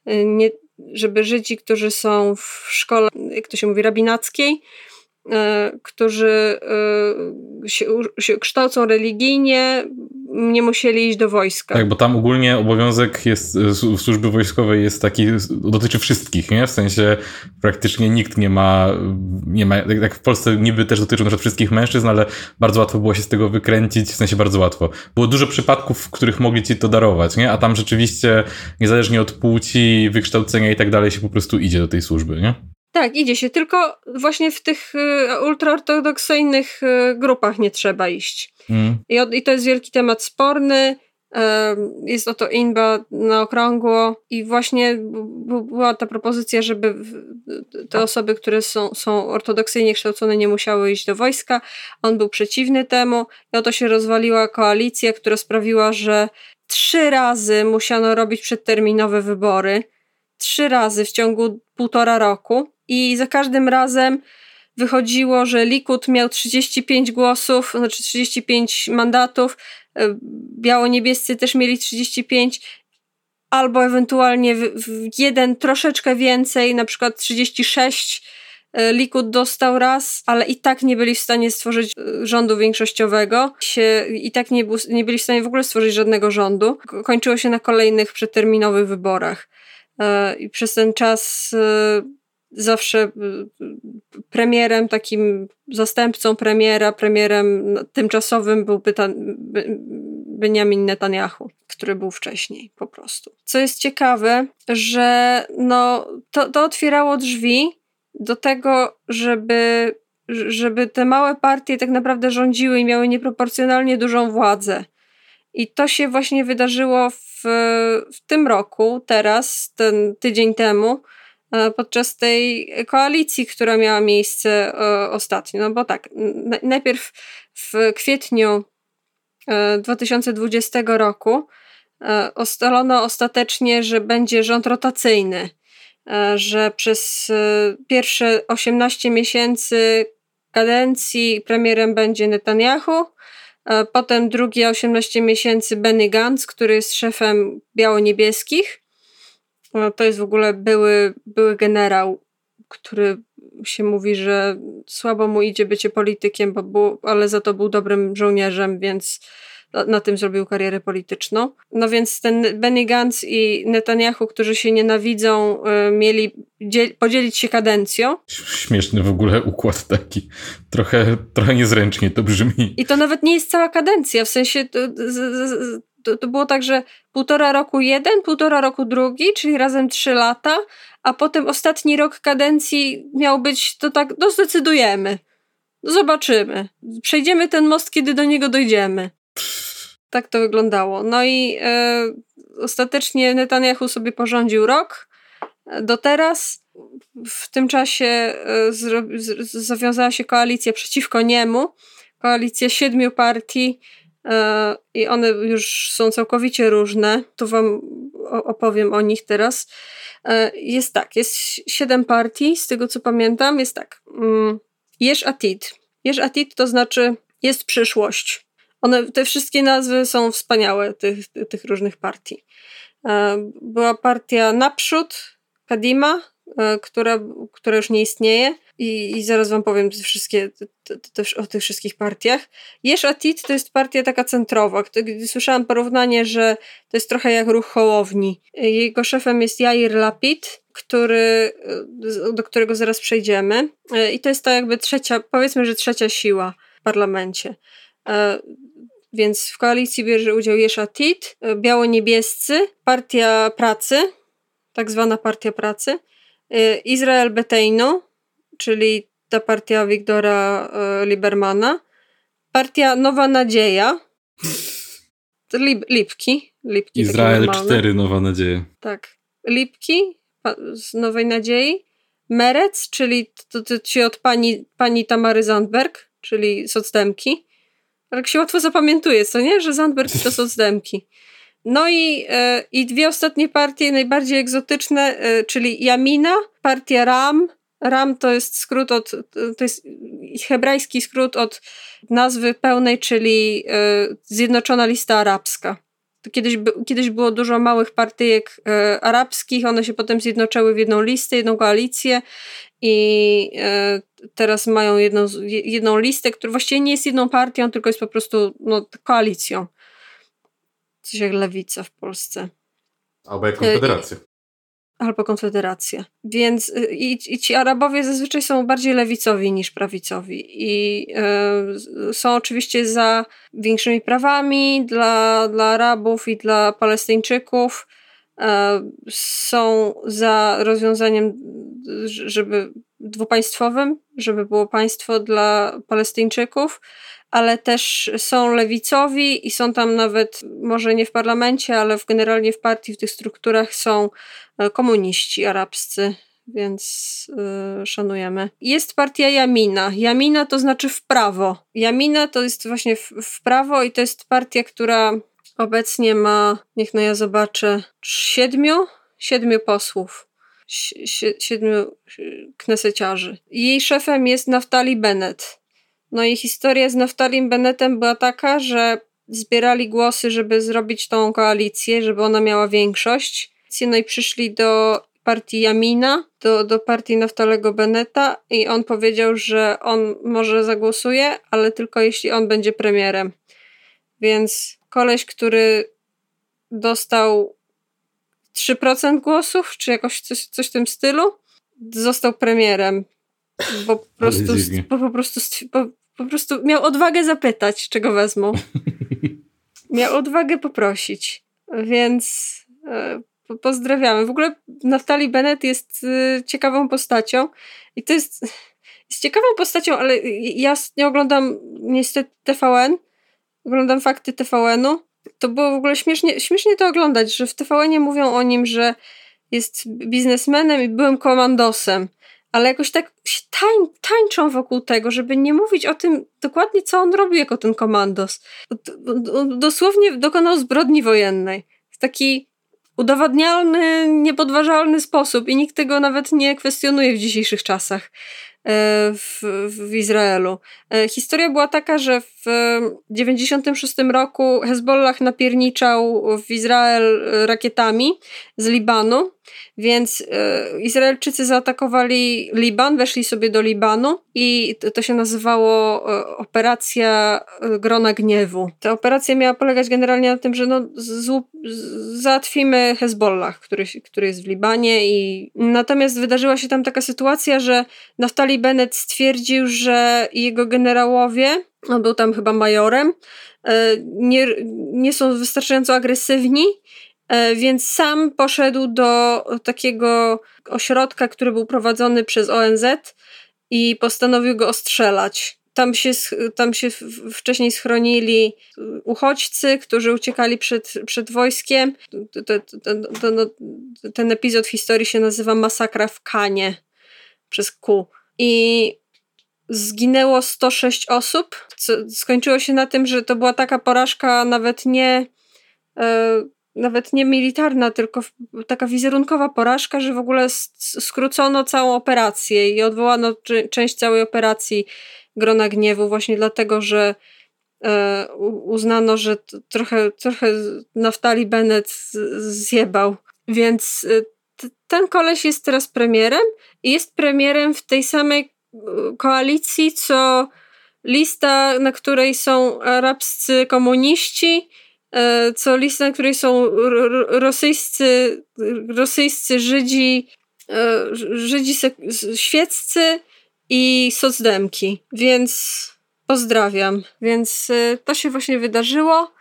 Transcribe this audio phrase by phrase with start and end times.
[0.05, 0.51] e, nie,
[0.93, 4.61] żeby Żydzi, którzy są w szkole, jak to się mówi, rabinackiej,
[5.83, 6.59] którzy
[7.65, 7.85] e, się,
[8.19, 9.85] się kształcą religijnie,
[10.31, 11.75] nie musieli iść do wojska.
[11.75, 16.67] Tak, bo tam ogólnie obowiązek jest e, służby wojskowej jest taki, dotyczy wszystkich, nie?
[16.67, 17.17] W sensie
[17.61, 18.89] praktycznie nikt nie ma,
[19.47, 22.25] nie ma, jak w Polsce niby też dotyczy na wszystkich mężczyzn, ale
[22.59, 24.89] bardzo łatwo było się z tego wykręcić, w sensie bardzo łatwo.
[25.15, 27.51] Było dużo przypadków, w których mogli ci to darować, nie?
[27.51, 28.43] A tam rzeczywiście
[28.79, 32.68] niezależnie od płci, wykształcenia i tak dalej się po prostu idzie do tej służby, nie?
[32.91, 38.53] Tak, idzie się, tylko właśnie w tych y, ultraortodoksyjnych y, grupach nie trzeba iść.
[38.69, 38.97] Mm.
[39.09, 40.95] I, I, to jest wielki temat sporny.
[42.05, 44.97] Jest o to inba na okrągło i właśnie
[45.63, 46.95] była ta propozycja, żeby
[47.89, 51.61] te osoby, które są, są ortodoksyjnie kształcone, nie musiały iść do wojska.
[52.01, 56.29] On był przeciwny temu i oto się rozwaliła koalicja, która sprawiła, że
[56.67, 59.83] trzy razy musiano robić przedterminowe wybory.
[60.37, 64.21] Trzy razy w ciągu półtora roku i za każdym razem
[64.79, 69.57] wychodziło, że Likud miał 35 głosów, znaczy 35 mandatów,
[69.95, 70.17] e,
[70.59, 72.61] biało-niebiescy też mieli 35,
[73.49, 74.55] albo ewentualnie
[75.17, 78.23] jeden troszeczkę więcej, na przykład 36
[78.73, 83.53] e, Likud dostał raz, ale i tak nie byli w stanie stworzyć e, rządu większościowego.
[84.13, 86.77] I tak nie, był, nie byli w stanie w ogóle stworzyć żadnego rządu.
[87.03, 89.49] Kończyło się na kolejnych przeterminowych wyborach.
[90.39, 91.51] I przez ten czas
[92.51, 98.81] zawsze y, premierem, takim zastępcą premiera, premierem tymczasowym był
[100.25, 103.31] Benjamin Netanyahu, który był wcześniej po prostu.
[103.43, 107.79] Co jest ciekawe, że no, to, to otwierało drzwi
[108.13, 109.95] do tego, żeby,
[110.47, 114.85] żeby te małe partie tak naprawdę rządziły i miały nieproporcjonalnie dużą władzę.
[115.53, 117.41] I to się właśnie wydarzyło w,
[118.13, 121.01] w tym roku, teraz, ten tydzień temu,
[121.75, 125.61] podczas tej koalicji, która miała miejsce e, ostatnio.
[125.61, 126.09] No bo tak,
[126.63, 127.11] najpierw
[127.53, 128.63] w kwietniu
[129.79, 131.47] 2020 e, roku
[132.35, 135.49] ustalono ostatecznie, że będzie rząd rotacyjny,
[136.35, 137.31] że przez
[137.87, 140.05] pierwsze 18 miesięcy
[140.51, 143.05] kadencji premierem będzie Netanyahu,
[143.93, 148.78] potem drugie 18 miesięcy Benny Gantz, który jest szefem biało-niebieskich,
[149.95, 152.21] to jest w ogóle były, były generał,
[152.67, 153.17] który
[153.63, 158.15] się mówi, że słabo mu idzie bycie politykiem, bo był, ale za to był dobrym
[158.15, 159.19] żołnierzem, więc
[159.87, 161.51] na tym zrobił karierę polityczną.
[161.71, 166.31] No więc ten Benny Gantz i Netanyahu, którzy się nienawidzą, y, mieli
[166.99, 168.17] podzielić się kadencją.
[168.27, 170.29] Śmieszny w ogóle układ taki.
[170.69, 172.73] Trochę, trochę niezręcznie to brzmi.
[172.77, 175.13] I to nawet nie jest cała kadencja, w sensie to, z,
[175.49, 180.13] z, to, to było tak, że półtora roku jeden, półtora roku drugi, czyli razem trzy
[180.13, 180.57] lata,
[181.03, 185.19] a potem ostatni rok kadencji miał być, to tak, no zdecydujemy.
[185.83, 186.69] Zobaczymy.
[187.03, 189.09] Przejdziemy ten most, kiedy do niego dojdziemy.
[190.09, 191.03] Tak to wyglądało.
[191.03, 192.03] No i e,
[192.61, 195.09] ostatecznie Netanyahu sobie porządził rok
[195.81, 196.63] do teraz.
[197.25, 198.35] W tym czasie e,
[198.71, 201.73] z, zawiązała się koalicja przeciwko niemu.
[202.17, 203.79] Koalicja siedmiu partii
[204.93, 207.23] i one już są całkowicie różne.
[207.35, 207.81] To Wam
[208.29, 209.67] opowiem o nich teraz.
[210.23, 211.35] E, jest tak, jest
[211.67, 214.01] siedem partii, z tego co pamiętam, jest tak.
[214.17, 214.59] Mm,
[214.99, 215.79] Jeż Atid.
[216.03, 218.47] Jeż Atid to znaczy jest przyszłość.
[218.81, 222.45] One, te wszystkie nazwy są wspaniałe, tych, tych różnych partii.
[223.07, 226.21] E, była partia Naprzód, Kadima,
[226.81, 227.19] która,
[227.51, 228.55] która już nie istnieje.
[228.79, 230.49] I, i zaraz wam powiem te wszystkie,
[230.83, 232.41] te, te, o tych wszystkich partiach.
[232.83, 234.83] Jesh Atit to jest partia taka centrowa.
[235.27, 236.57] Słyszałam porównanie, że
[236.89, 238.41] to jest trochę jak ruch Hołowni.
[238.53, 241.53] Jego szefem jest Jair Lapid, który,
[242.33, 243.69] do którego zaraz przejdziemy.
[244.13, 247.55] I to jest ta jakby trzecia, powiedzmy, że trzecia siła w parlamencie.
[249.13, 254.11] Więc w koalicji bierze udział Jesh Atit, biało-niebiescy, Partia Pracy,
[254.73, 255.99] tak zwana Partia Pracy,
[256.85, 258.08] Izrael Beteino,
[258.59, 261.79] czyli ta partia Wiktora e, Libermana,
[262.51, 263.99] partia Nowa Nadzieja,
[265.53, 268.65] Lip, Lipki, Lipki Izrael 4, Nowa Nadzieja.
[268.79, 269.17] Tak.
[269.47, 270.19] Lipki
[270.73, 271.85] z Nowej Nadziei,
[272.29, 277.47] Merec, czyli to, to, ci od pani, pani Tamary Zandberg, czyli socdemki.
[278.09, 279.61] Tak się łatwo zapamiętuje, co nie?
[279.61, 281.07] Że Zandberg to socdemki.
[281.65, 287.47] No i, e, i dwie ostatnie partie, najbardziej egzotyczne, e, czyli Jamina, partia Ram,
[287.81, 289.11] Ram to jest skrót od,
[289.57, 289.87] to jest
[290.47, 291.61] hebrajski skrót od
[292.09, 295.77] nazwy pełnej, czyli e, Zjednoczona Lista Arabska.
[296.21, 301.01] To kiedyś, kiedyś było dużo małych partyjek e, arabskich, one się potem zjednoczyły w jedną
[301.01, 302.21] listę, jedną koalicję
[302.81, 304.01] i e,
[304.35, 308.55] teraz mają jedną, jedną listę, która właściwie nie jest jedną partią, tylko jest po prostu
[308.59, 309.67] no, koalicją.
[311.01, 312.49] Coś jak lewica w Polsce.
[313.25, 314.17] Albo jak konfederacja
[314.99, 316.03] albo Konfederację.
[316.23, 321.07] Więc y, i, i ci Arabowie zazwyczaj są bardziej lewicowi niż prawicowi i
[322.09, 327.87] y, są oczywiście za większymi prawami dla, dla Arabów i dla Palestyńczyków.
[328.39, 328.43] Y,
[329.11, 331.33] są za rozwiązaniem,
[332.05, 336.81] żeby dwupaństwowym, żeby było państwo dla Palestyńczyków,
[337.31, 342.53] ale też są lewicowi i są tam nawet, może nie w parlamencie, ale w, generalnie
[342.53, 344.09] w partii, w tych strukturach są
[344.57, 346.15] e, komuniści arabscy,
[346.47, 347.25] więc
[347.79, 348.49] yy, szanujemy.
[348.61, 349.91] Jest partia Jamina.
[349.95, 351.65] Jamina to znaczy w prawo.
[351.73, 355.13] Jamina to jest właśnie w, w prawo i to jest partia, która
[355.57, 358.85] obecnie ma, niech no ja zobaczę, siedmiu,
[359.17, 360.28] siedmiu posłów.
[361.39, 361.97] Siedmiu
[362.57, 363.37] kneseciarzy.
[363.51, 365.59] Jej szefem jest Naftali Bennett.
[366.11, 368.97] No i historia z Naftalim Bennettem była taka, że
[369.27, 373.51] zbierali głosy, żeby zrobić tą koalicję, żeby ona miała większość.
[373.81, 379.77] No i przyszli do partii Jamina, do, do partii Naftalego Bennetta i on powiedział, że
[379.81, 383.31] on może zagłosuje, ale tylko jeśli on będzie premierem.
[384.21, 385.89] Więc koleś, który
[386.71, 387.55] dostał
[388.59, 391.31] 3% głosów, czy jakoś coś, coś w tym stylu,
[391.93, 393.05] został premierem.
[393.85, 394.53] Bo po prostu,
[394.89, 395.39] po, po prostu
[395.71, 395.85] po,
[396.17, 398.51] po prostu miał odwagę zapytać, czego wezmą.
[399.89, 401.43] miał odwagę poprosić.
[401.83, 402.55] Więc
[402.87, 403.21] e,
[403.61, 404.25] pozdrawiamy.
[404.25, 407.47] W ogóle Naftali Bennett jest e, ciekawą postacią
[407.95, 408.41] i to jest,
[409.09, 412.97] jest ciekawą postacią, ale ja nie oglądam niestety TVN,
[413.65, 415.08] oglądam fakty TVN-u.
[415.39, 418.95] To było w ogóle śmiesznie, śmiesznie to oglądać, że w TVN-ie mówią o nim, że
[419.51, 422.07] jest biznesmenem i byłym komandosem
[422.51, 423.11] ale jakoś tak
[423.49, 427.75] tań, tańczą wokół tego, żeby nie mówić o tym dokładnie, co on robił jako ten
[427.75, 428.41] komandos.
[429.57, 431.65] Dosłownie dokonał zbrodni wojennej.
[431.89, 432.49] W taki
[432.97, 438.11] udowadnialny, niepodważalny sposób i nikt tego nawet nie kwestionuje w dzisiejszych czasach.
[438.65, 440.59] E, w, w Izraelu.
[440.93, 448.11] E, historia była taka, że w 96 roku Hezbollah napierniczał w Izrael rakietami
[448.57, 449.31] z Libanu,
[449.77, 456.03] więc e, Izraelczycy zaatakowali Liban, weszli sobie do Libanu i to się nazywało
[456.37, 457.39] Operacja
[457.79, 458.69] Grona Gniewu.
[458.79, 460.81] Ta operacja miała polegać generalnie na tym, że no,
[462.13, 467.85] załatwimy Hezbollah, który, który jest w Libanie i natomiast wydarzyła się tam taka sytuacja, że
[468.19, 473.13] Naftali Bennett stwierdził, że jego generałowie, on był tam chyba majorem,
[473.63, 474.47] e, nie,
[474.93, 476.65] nie są wystarczająco agresywni,
[477.27, 482.85] e, więc sam poszedł do takiego ośrodka, który był prowadzony przez ONZ
[483.69, 485.59] i postanowił go ostrzelać.
[485.73, 486.11] Tam się,
[486.55, 486.89] tam się
[487.33, 488.53] wcześniej schronili
[489.03, 491.95] uchodźcy, którzy uciekali przed, przed wojskiem.
[494.13, 496.75] ten epizod w historii się nazywa Masakra w Kanie
[497.49, 498.98] przez Q i
[499.69, 501.55] zginęło 106 osób.
[501.77, 505.25] Co skończyło się na tym, że to była taka porażka nawet nie
[505.99, 506.43] e,
[506.75, 508.21] nawet nie militarna, tylko
[508.67, 513.35] taka wizerunkowa porażka, że w ogóle skrócono całą operację i odwołano
[513.71, 514.85] część całej operacji
[515.35, 517.15] Grona Gniewu właśnie dlatego, że
[517.85, 518.27] e,
[518.65, 519.37] uznano, że
[519.69, 520.47] trochę, trochę
[520.95, 521.91] Naftali Bennett
[522.37, 523.15] zjebał.
[523.47, 524.21] Więc e,
[524.87, 526.41] ten koleś jest teraz premierem
[526.83, 528.53] i jest premierem w tej samej
[529.17, 530.49] koalicji, co
[531.03, 534.69] lista, na której są arabscy komuniści,
[535.11, 536.69] e, co lista, na której są
[537.27, 538.43] rosyjscy,
[538.89, 540.27] rosyjscy Żydzi,
[540.69, 541.05] e,
[541.35, 541.73] Żydzi
[542.35, 543.19] świeccy
[543.69, 545.03] i socdemki.
[545.13, 545.93] Więc
[546.27, 547.03] pozdrawiam.
[547.21, 549.31] Więc e, to się właśnie wydarzyło.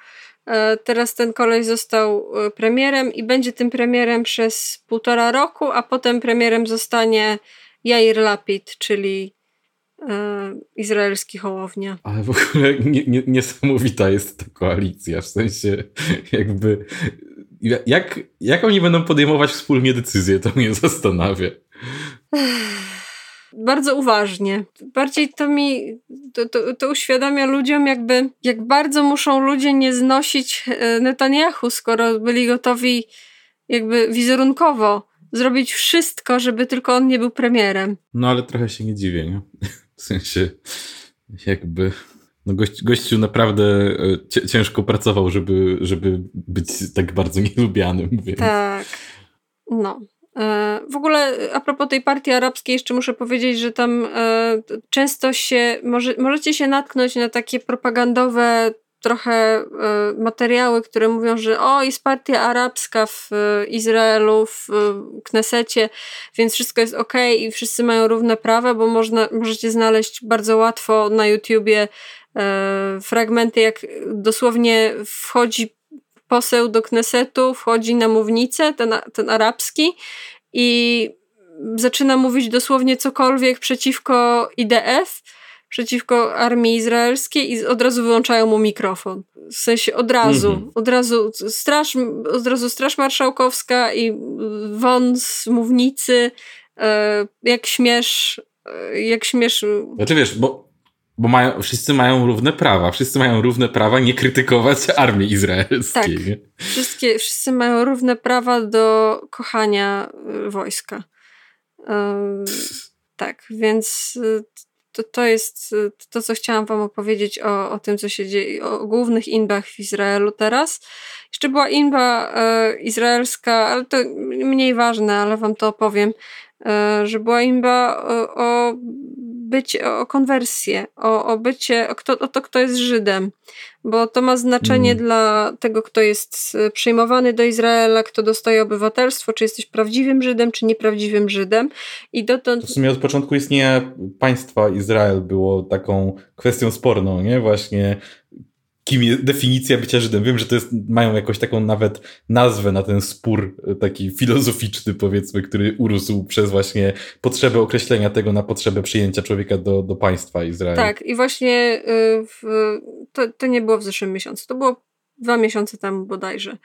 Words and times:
Teraz 0.85 1.15
ten 1.15 1.33
kolej 1.33 1.65
został 1.65 2.33
premierem 2.57 3.13
i 3.13 3.23
będzie 3.23 3.53
tym 3.53 3.71
premierem 3.71 4.23
przez 4.23 4.85
półtora 4.87 5.33
roku, 5.33 5.73
a 5.73 5.83
potem 5.83 6.21
premierem 6.21 6.67
zostanie 6.67 7.39
Jair 7.85 8.17
Lapid, 8.17 8.79
czyli 8.79 9.35
e, 10.09 10.55
izraelski 10.77 11.39
hołownia. 11.39 11.99
Ale 12.03 12.23
w 12.23 12.31
ogóle 12.31 12.75
nie, 12.75 13.05
nie, 13.05 13.23
niesamowita 13.27 14.11
jest 14.11 14.39
ta 14.39 14.45
koalicja, 14.53 15.21
w 15.21 15.27
sensie 15.27 15.85
jakby 16.33 16.87
jak, 17.87 18.21
jak 18.41 18.65
oni 18.65 18.81
będą 18.81 19.05
podejmować 19.05 19.51
wspólnie 19.51 19.95
decyzje, 19.95 20.41
to 20.41 20.51
mnie 20.57 20.75
zastanawia. 20.75 21.51
Bardzo 23.53 23.97
uważnie. 23.97 24.65
Bardziej 24.95 25.29
to 25.29 25.49
mi 25.49 25.99
to, 26.35 26.49
to, 26.49 26.75
to 26.75 26.91
uświadamia 26.91 27.47
ludziom, 27.47 27.87
jakby 27.87 28.31
jak 28.43 28.67
bardzo 28.67 29.03
muszą 29.03 29.41
ludzie 29.41 29.73
nie 29.73 29.95
znosić 29.95 30.65
e, 30.67 31.01
Netanyahu, 31.01 31.71
skoro 31.71 32.21
byli 32.21 32.47
gotowi 32.47 33.05
jakby 33.69 34.09
wizerunkowo 34.09 35.09
zrobić 35.33 35.73
wszystko, 35.73 36.41
żeby 36.41 36.67
tylko 36.67 36.97
on 36.97 37.07
nie 37.07 37.19
był 37.19 37.31
premierem. 37.31 37.97
No 38.15 38.29
ale 38.29 38.43
trochę 38.43 38.69
się 38.69 38.85
nie 38.85 38.95
dziwię, 38.95 39.27
nie? 39.27 39.41
W 39.97 40.03
sensie 40.03 40.51
jakby 41.47 41.93
no 42.47 42.55
gość, 42.55 42.85
gościu 42.85 43.19
naprawdę 43.19 43.65
e, 44.43 44.47
ciężko 44.47 44.83
pracował, 44.83 45.31
żeby, 45.31 45.79
żeby 45.81 46.21
być 46.35 46.95
tak 46.95 47.13
bardzo 47.13 47.41
nielubianym. 47.41 48.09
Więc... 48.13 48.39
Tak, 48.39 48.87
no. 49.71 50.01
E, 50.37 50.81
w 50.91 50.97
ogóle 50.97 51.37
a 51.53 51.61
propos 51.61 51.89
tej 51.89 52.03
partii 52.03 52.31
arabskiej 52.31 52.73
jeszcze 52.73 52.95
muszę 52.95 53.15
powiedzieć, 53.15 53.59
że 53.59 53.73
tam 53.73 54.09
e, 54.15 54.63
często 54.91 55.33
się, 55.33 55.81
może, 55.85 56.15
możecie 56.19 56.55
się 56.55 56.67
natknąć 56.67 57.17
na 57.17 57.29
takie 57.29 57.61
propagandowe 57.61 58.75
trochę 59.01 59.61
y, 59.61 60.23
materiały, 60.23 60.83
które 60.83 61.09
mówią, 61.09 61.39
że 61.39 61.61
o, 61.61 61.83
jest 61.83 62.05
partia 62.05 62.41
arabska 62.41 63.07
w 63.07 63.31
y, 63.33 63.67
Izraelu, 63.67 64.47
w 64.47 64.71
y, 64.71 65.23
Knesecie, 65.25 65.91
więc 66.39 66.55
wszystko 66.55 66.81
jest 66.81 66.95
ok 66.95 67.13
i 67.39 67.51
wszyscy 67.51 67.85
mają 67.85 68.09
równe 68.09 68.37
prawa, 68.37 68.75
bo 68.75 68.87
można, 68.87 69.29
możecie 69.33 69.71
znaleźć 69.71 70.25
bardzo 70.25 70.57
łatwo 70.57 71.09
na 71.11 71.27
YouTubie 71.27 71.89
fragmenty, 73.03 73.61
jak 73.61 73.87
dosłownie 74.07 74.95
wchodzi 75.07 75.77
poseł 76.29 76.69
do 76.69 76.83
Knesetu, 76.83 77.55
wchodzi 77.55 77.95
na 77.95 78.09
mównicę, 78.09 78.75
ten, 78.75 78.95
ten 79.13 79.31
arabski 79.31 79.93
i 80.53 81.11
zaczyna 81.75 82.17
mówić 82.17 82.49
dosłownie 82.49 82.97
cokolwiek 82.97 83.59
przeciwko 83.59 84.49
IDF, 84.57 85.23
przeciwko 85.69 86.35
armii 86.35 86.77
izraelskiej 86.77 87.53
i 87.53 87.67
od 87.67 87.83
razu 87.83 88.03
wyłączają 88.03 88.47
mu 88.47 88.59
mikrofon. 88.59 89.23
W 89.53 89.57
sensie 89.57 89.95
od 89.95 90.11
razu, 90.11 90.53
mm 90.53 90.63
-hmm. 90.63 90.71
od 90.75 90.89
razu 90.89 91.31
straż, 91.49 91.97
od 92.33 92.47
razu 92.47 92.71
straż 92.71 92.99
marszałkowska 92.99 93.93
i 93.93 94.19
won 94.73 95.17
z 95.17 95.47
mównicy, 95.47 96.31
e, 96.77 97.27
jak 97.43 97.67
śmiesz, 97.67 98.41
e, 98.67 99.03
jak 99.03 99.25
śmiesz. 99.25 99.65
Znaczy 99.97 100.15
wiesz, 100.15 100.39
bo 100.39 100.69
bo 101.21 101.29
mają, 101.29 101.63
wszyscy 101.63 101.95
mają 101.95 102.27
równe 102.27 102.53
prawa. 102.53 102.91
Wszyscy 102.91 103.19
mają 103.19 103.43
równe 103.43 103.69
prawa 103.69 104.01
nie 104.01 104.15
krytykować 104.15 104.79
armii 104.97 105.33
izraelskiej. 105.33 106.17
Tak. 106.17 106.67
Wszystkie, 106.67 107.19
wszyscy 107.19 107.53
mają 107.53 107.85
równe 107.85 108.17
prawa 108.17 108.61
do 108.61 109.21
kochania 109.31 110.11
e, 110.47 110.51
wojska. 110.51 111.05
tak, 113.17 113.43
więc 113.51 114.19
to, 114.99 115.05
to 115.05 115.25
jest 115.25 115.73
y, 115.73 115.93
to, 116.11 116.23
co 116.23 116.35
chciałam 116.35 116.67
Wam 116.67 116.81
opowiedzieć 116.81 117.39
o, 117.39 117.71
o 117.71 117.79
tym, 117.79 117.99
co 117.99 118.09
się 118.09 118.27
dzieje, 118.27 118.65
o 118.65 118.87
głównych 118.87 119.29
inbach 119.29 119.67
w 119.67 119.79
Izraelu 119.79 120.33
teraz. 120.33 120.81
Jeszcze 121.33 121.49
była 121.49 121.69
inba 121.69 122.33
e, 122.35 122.81
izraelska, 122.81 123.53
ale 123.53 123.85
to 123.85 123.97
mniej 124.45 124.75
ważne, 124.75 125.17
ale 125.17 125.37
Wam 125.37 125.55
to 125.55 125.69
opowiem, 125.69 126.13
e, 126.67 127.07
że 127.07 127.21
była 127.21 127.43
inba 127.43 128.03
o, 128.03 128.35
o 128.35 128.75
bycie, 129.49 129.91
o 129.91 130.07
konwersję, 130.07 130.87
o, 130.97 131.25
o 131.25 131.39
bycie, 131.39 131.89
o, 131.89 131.95
kto, 131.95 132.19
o 132.19 132.29
to, 132.29 132.43
kto 132.43 132.59
jest 132.59 132.77
Żydem, 132.77 133.31
bo 133.85 134.07
to 134.07 134.23
ma 134.23 134.37
znaczenie 134.37 134.93
mm. 134.93 135.05
dla 135.05 135.53
tego, 135.61 135.83
kto 135.83 136.01
jest 136.01 136.55
e, 136.55 136.71
przyjmowany 136.71 137.33
do 137.33 137.43
Izraela, 137.43 138.03
kto 138.03 138.23
dostaje 138.23 138.63
obywatelstwo, 138.63 139.33
czy 139.33 139.45
jesteś 139.45 139.67
prawdziwym 139.67 140.23
Żydem, 140.23 140.53
czy 140.53 140.67
nieprawdziwym 140.67 141.29
Żydem. 141.29 141.71
I 142.13 142.25
dotąd... 142.25 142.65
W 142.65 142.71
sumie 142.71 142.91
od 142.91 142.99
początku 142.99 143.35
istnienia 143.35 143.93
państwa 144.19 144.69
Izrael 144.69 145.21
było 145.21 145.63
taką 145.63 146.17
kwestią 146.37 146.71
sporną, 146.71 147.23
nie? 147.23 147.41
Właśnie 147.41 147.97
kim 148.89 149.03
jest 149.03 149.25
definicja 149.25 149.79
bycia 149.79 150.01
Żydem. 150.01 150.25
Wiem, 150.25 150.39
że 150.39 150.47
to 150.47 150.55
jest, 150.55 150.69
mają 150.89 151.15
jakąś 151.15 151.39
taką 151.39 151.61
nawet 151.61 152.01
nazwę 152.29 152.73
na 152.73 152.83
ten 152.83 153.01
spór 153.01 153.57
e, 153.67 153.75
taki 153.75 154.11
filozoficzny, 154.11 154.95
powiedzmy, 154.95 155.43
który 155.43 155.75
urósł 155.79 156.25
przez 156.25 156.51
właśnie 156.51 156.93
potrzebę 157.21 157.61
określenia 157.61 158.11
tego 158.11 158.33
na 158.33 158.43
potrzebę 158.43 158.83
przyjęcia 158.83 159.23
człowieka 159.23 159.59
do, 159.59 159.83
do 159.83 159.97
państwa 159.97 160.45
Izraela. 160.45 160.77
Tak, 160.77 161.03
i 161.03 161.15
właśnie 161.15 161.83
y, 161.89 162.27
w, 162.27 162.43
to, 163.13 163.33
to 163.33 163.47
nie 163.47 163.63
było 163.63 163.79
w 163.79 163.83
zeszłym 163.83 164.13
miesiącu, 164.13 164.47
to 164.47 164.55
było 164.55 164.83
dwa 165.19 165.37
miesiące 165.37 165.79
temu 165.79 166.07
bodajże. 166.07 166.57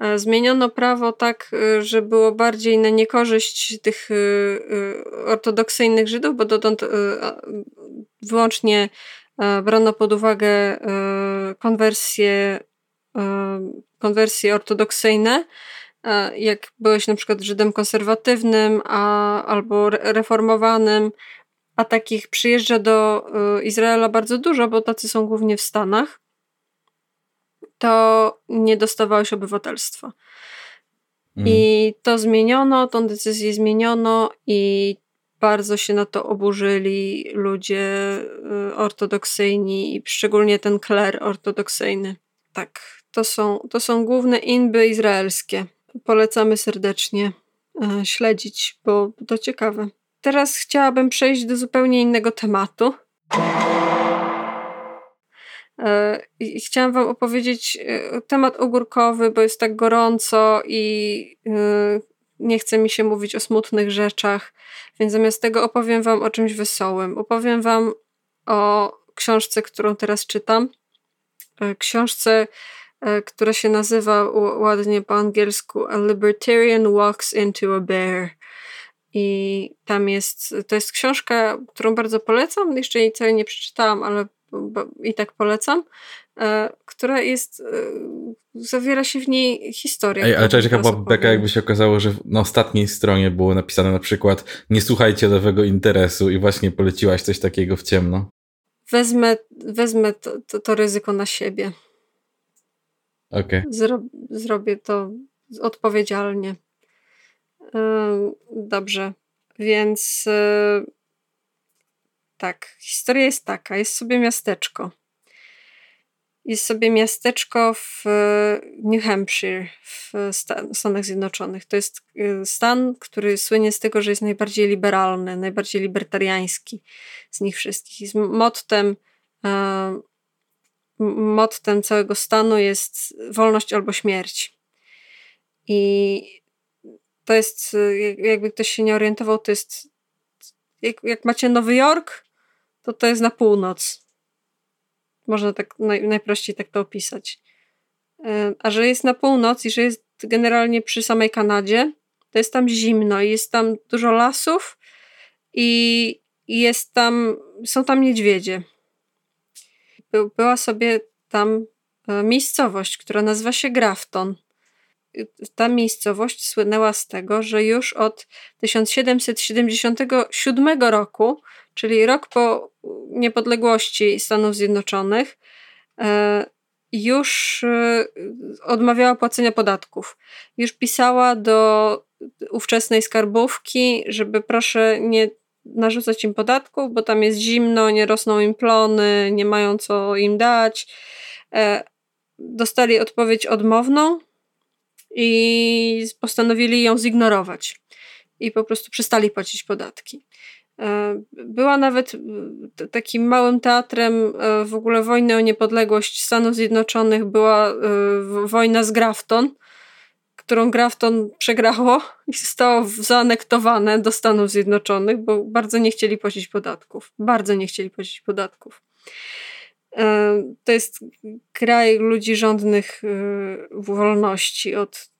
E, 0.00 0.18
zmieniono 0.18 0.68
prawo 0.68 1.12
tak, 1.12 1.50
y, 1.52 1.82
że 1.82 2.02
było 2.02 2.32
bardziej 2.32 2.78
na 2.78 2.90
niekorzyść 2.90 3.80
tych 3.80 4.10
y, 4.10 5.04
ortodoksyjnych 5.26 6.08
Żydów, 6.08 6.36
bo 6.36 6.44
dotąd 6.44 6.84
wyłącznie 8.22 8.88
brano 9.62 9.92
pod 9.92 10.12
uwagę 10.12 10.48
e, 10.48 11.54
konwersje, 11.58 12.60
e, 13.16 13.60
konwersje 13.98 14.54
ortodoksyjne, 14.54 15.44
jak 16.36 16.72
byłeś 16.78 17.06
na 17.06 17.14
przykład 17.14 17.40
Żydem 17.40 17.72
konserwatywnym 17.72 18.82
a, 18.84 19.44
albo 19.44 19.90
reformowanym, 19.90 21.12
a 21.76 21.84
takich 21.84 22.28
przyjeżdża 22.28 22.78
do 22.78 23.26
Izraela 23.62 24.08
bardzo 24.08 24.38
dużo, 24.38 24.68
bo 24.68 24.80
tacy 24.80 25.08
są 25.08 25.26
głównie 25.26 25.56
w 25.56 25.60
Stanach, 25.60 26.20
to 27.78 28.38
nie 28.48 28.76
dostawałeś 28.76 29.32
obywatelstwa. 29.32 30.12
Mm. 31.36 31.48
I 31.48 31.94
to 32.02 32.18
zmieniono, 32.18 32.86
tą 32.86 33.06
decyzję 33.06 33.54
zmieniono 33.54 34.30
i 34.46 34.96
bardzo 35.40 35.76
się 35.76 35.94
na 35.94 36.06
to 36.06 36.24
oburzyli 36.24 37.30
ludzie 37.34 38.18
y, 38.70 38.74
ortodoksyjni 38.74 40.02
szczególnie 40.04 40.58
ten 40.58 40.78
kler 40.78 41.18
ortodoksyjny. 41.22 42.16
Tak, 42.52 42.80
to 43.10 43.24
są, 43.24 43.68
to 43.70 43.80
są 43.80 44.04
główne 44.04 44.38
inby 44.38 44.86
izraelskie. 44.86 45.66
Polecamy 46.04 46.56
serdecznie 46.56 47.32
e, 47.82 48.06
śledzić, 48.06 48.78
bo 48.84 49.12
to 49.26 49.38
ciekawe. 49.38 49.88
Teraz 50.20 50.56
chciałabym 50.56 51.08
przejść 51.08 51.44
do 51.44 51.56
zupełnie 51.56 52.02
innego 52.02 52.30
tematu. 52.30 52.94
I 56.40 56.60
chciałam 56.60 56.92
Wam 56.92 57.08
opowiedzieć 57.08 57.78
temat 58.26 58.56
ogórkowy, 58.56 59.30
bo 59.30 59.40
jest 59.40 59.60
tak 59.60 59.76
gorąco 59.76 60.62
i 60.66 61.36
nie 62.40 62.58
chce 62.58 62.78
mi 62.78 62.90
się 62.90 63.04
mówić 63.04 63.34
o 63.34 63.40
smutnych 63.40 63.90
rzeczach, 63.90 64.52
więc 65.00 65.12
zamiast 65.12 65.42
tego 65.42 65.64
opowiem 65.64 66.02
Wam 66.02 66.22
o 66.22 66.30
czymś 66.30 66.54
wesołym. 66.54 67.18
Opowiem 67.18 67.62
Wam 67.62 67.92
o 68.46 68.92
książce, 69.14 69.62
którą 69.62 69.96
teraz 69.96 70.26
czytam. 70.26 70.68
E, 71.60 71.74
książce, 71.74 72.46
e, 73.00 73.22
która 73.22 73.52
się 73.52 73.68
nazywa 73.68 74.30
ładnie 74.58 75.02
po 75.02 75.14
angielsku 75.14 75.86
A 75.86 75.96
Libertarian 75.96 76.92
Walks 76.92 77.34
into 77.34 77.74
a 77.76 77.80
Bear. 77.80 78.30
I 79.14 79.76
tam 79.84 80.08
jest, 80.08 80.54
to 80.68 80.74
jest 80.74 80.92
książka, 80.92 81.58
którą 81.68 81.94
bardzo 81.94 82.20
polecam. 82.20 82.76
Jeszcze 82.76 82.98
jej 82.98 83.12
całej 83.12 83.34
nie 83.34 83.44
przeczytałam, 83.44 84.02
ale 84.02 84.26
i 85.02 85.14
tak 85.14 85.32
polecam. 85.32 85.84
E, 86.40 86.72
która 86.84 87.20
jest, 87.20 87.60
e, 87.60 87.64
zawiera 88.54 89.04
się 89.04 89.20
w 89.20 89.28
niej 89.28 89.72
historia. 89.72 90.24
Ej, 90.24 90.36
ale 90.36 90.48
cześć, 90.48 90.68
była 90.68 90.92
beka, 90.92 91.28
jakby 91.28 91.48
się 91.48 91.60
okazało, 91.60 92.00
że 92.00 92.14
na 92.24 92.40
ostatniej 92.40 92.88
stronie 92.88 93.30
było 93.30 93.54
napisane 93.54 93.92
na 93.92 93.98
przykład 93.98 94.44
nie 94.70 94.80
słuchajcie 94.80 95.28
lewego 95.28 95.64
interesu 95.64 96.30
i 96.30 96.38
właśnie 96.38 96.70
poleciłaś 96.70 97.22
coś 97.22 97.38
takiego 97.38 97.76
w 97.76 97.82
ciemno. 97.82 98.30
Wezmę, 98.90 99.36
wezmę 99.50 100.12
to, 100.12 100.36
to, 100.46 100.60
to 100.60 100.74
ryzyko 100.74 101.12
na 101.12 101.26
siebie. 101.26 101.72
Okej. 103.30 103.60
Okay. 103.60 103.72
Zro, 103.72 104.02
zrobię 104.30 104.76
to 104.76 105.10
odpowiedzialnie. 105.60 106.54
Dobrze, 108.56 109.12
więc 109.58 110.24
tak, 112.36 112.76
historia 112.80 113.24
jest 113.24 113.44
taka, 113.44 113.76
jest 113.76 113.94
sobie 113.94 114.18
miasteczko. 114.18 114.90
Jest 116.44 116.64
sobie 116.64 116.90
miasteczko 116.90 117.74
w 117.74 118.04
New 118.84 119.04
Hampshire 119.04 119.66
w 119.82 120.12
Stanach 120.72 121.04
Zjednoczonych. 121.04 121.64
To 121.64 121.76
jest 121.76 122.02
y, 122.16 122.46
stan, 122.46 122.94
który 123.00 123.38
słynie 123.38 123.72
z 123.72 123.78
tego, 123.78 124.02
że 124.02 124.10
jest 124.10 124.22
najbardziej 124.22 124.68
liberalny, 124.68 125.36
najbardziej 125.36 125.82
libertariański 125.82 126.82
z 127.30 127.40
nich 127.40 127.56
wszystkich. 127.56 128.00
Jest 128.00 128.14
mottem, 128.14 128.96
e, 129.44 130.00
mottem 131.16 131.82
całego 131.82 132.14
stanu 132.14 132.58
jest 132.58 133.14
wolność 133.30 133.72
albo 133.72 133.92
śmierć. 133.92 134.58
I 135.68 136.22
to 137.24 137.34
jest, 137.34 137.74
y, 137.74 138.16
jakby 138.18 138.52
ktoś 138.52 138.68
się 138.68 138.82
nie 138.82 138.94
orientował, 138.94 139.38
to 139.38 139.52
jest 139.52 139.88
jak, 140.82 140.96
jak 141.02 141.24
macie 141.24 141.48
Nowy 141.48 141.74
Jork, 141.74 142.24
to 142.82 142.92
to 142.92 143.06
jest 143.06 143.22
na 143.22 143.30
północ. 143.30 144.09
Można 145.26 145.52
tak 145.52 145.78
naj, 145.78 146.08
najprościej 146.08 146.54
tak 146.54 146.68
to 146.68 146.80
opisać. 146.80 147.40
E, 148.24 148.54
a 148.58 148.70
że 148.70 148.86
jest 148.86 149.04
na 149.04 149.14
północ 149.14 149.64
i 149.64 149.70
że 149.70 149.82
jest 149.82 150.04
generalnie 150.22 150.82
przy 150.82 151.02
samej 151.02 151.30
Kanadzie, 151.30 151.92
to 152.30 152.38
jest 152.38 152.52
tam 152.52 152.68
zimno 152.68 153.22
i 153.22 153.30
jest 153.30 153.52
tam 153.52 153.76
dużo 153.88 154.12
lasów 154.12 154.78
i 155.54 156.20
jest 156.48 156.94
tam, 156.94 157.36
są 157.66 157.84
tam 157.84 158.00
niedźwiedzie. 158.00 158.62
By, 160.12 160.30
była 160.36 160.56
sobie 160.56 161.00
tam 161.28 161.66
e, 162.08 162.22
miejscowość, 162.22 162.98
która 162.98 163.22
nazywa 163.22 163.52
się 163.52 163.70
Grafton 163.70 164.36
ta 165.54 165.68
miejscowość 165.68 166.48
słynęła 166.48 166.92
z 166.92 167.06
tego, 167.06 167.42
że 167.42 167.64
już 167.64 167.92
od 167.92 168.26
1777 168.60 170.82
roku, 170.82 171.42
czyli 171.74 172.06
rok 172.06 172.28
po 172.28 172.70
niepodległości 173.10 174.20
Stanów 174.20 174.54
Zjednoczonych, 174.54 175.38
e, 175.98 176.46
już 176.92 177.60
e, 177.64 178.04
odmawiała 178.62 179.14
płacenia 179.14 179.52
podatków. 179.52 180.16
Już 180.56 180.72
pisała 180.72 181.36
do 181.36 182.04
ówczesnej 182.50 183.02
skarbówki, 183.02 184.04
żeby 184.06 184.40
proszę 184.40 185.00
nie 185.00 185.30
narzucać 185.64 186.24
im 186.24 186.34
podatków, 186.34 186.92
bo 186.92 187.02
tam 187.02 187.22
jest 187.22 187.38
zimno, 187.38 187.90
nie 187.90 188.06
rosną 188.06 188.40
im 188.40 188.54
plony, 188.54 189.30
nie 189.32 189.44
mają 189.44 189.78
co 189.78 190.16
im 190.16 190.38
dać. 190.38 190.94
E, 191.54 191.84
dostali 192.38 193.00
odpowiedź 193.00 193.46
odmowną, 193.46 194.18
i 195.14 196.06
postanowili 196.20 196.82
ją 196.82 196.98
zignorować 196.98 197.80
i 198.40 198.50
po 198.50 198.64
prostu 198.64 198.90
przestali 198.90 199.30
płacić 199.30 199.62
podatki. 199.62 200.24
E, 200.80 201.22
była 201.32 201.76
nawet 201.76 202.12
e, 202.80 202.88
takim 202.88 203.26
małym 203.26 203.60
teatrem 203.60 204.32
e, 204.38 204.64
w 204.64 204.74
ogóle 204.74 205.02
wojny 205.02 205.36
o 205.36 205.40
niepodległość 205.40 206.22
Stanów 206.22 206.54
Zjednoczonych, 206.54 207.24
była 207.24 207.74
wojna 208.44 208.84
z 208.84 208.92
Grafton, 208.92 209.54
którą 210.36 210.70
Grafton 210.70 211.30
przegrało 211.38 212.02
i 212.26 212.36
zostało 212.36 212.84
zaanektowane 212.84 213.98
do 213.98 214.12
Stanów 214.12 214.50
Zjednoczonych, 214.50 215.18
bo 215.18 215.44
bardzo 215.44 215.78
nie 215.78 215.90
chcieli 215.90 216.18
płacić 216.18 216.48
podatków. 216.48 217.12
Bardzo 217.18 217.54
nie 217.54 217.66
chcieli 217.66 217.90
płacić 217.90 218.20
podatków. 218.20 218.82
E, 219.96 220.54
to 220.64 220.72
jest 220.72 220.98
kraj 221.52 221.98
ludzi 221.98 222.36
rządnych 222.36 223.04
e, 223.04 223.08
wolności 223.70 224.74
od 224.74 225.10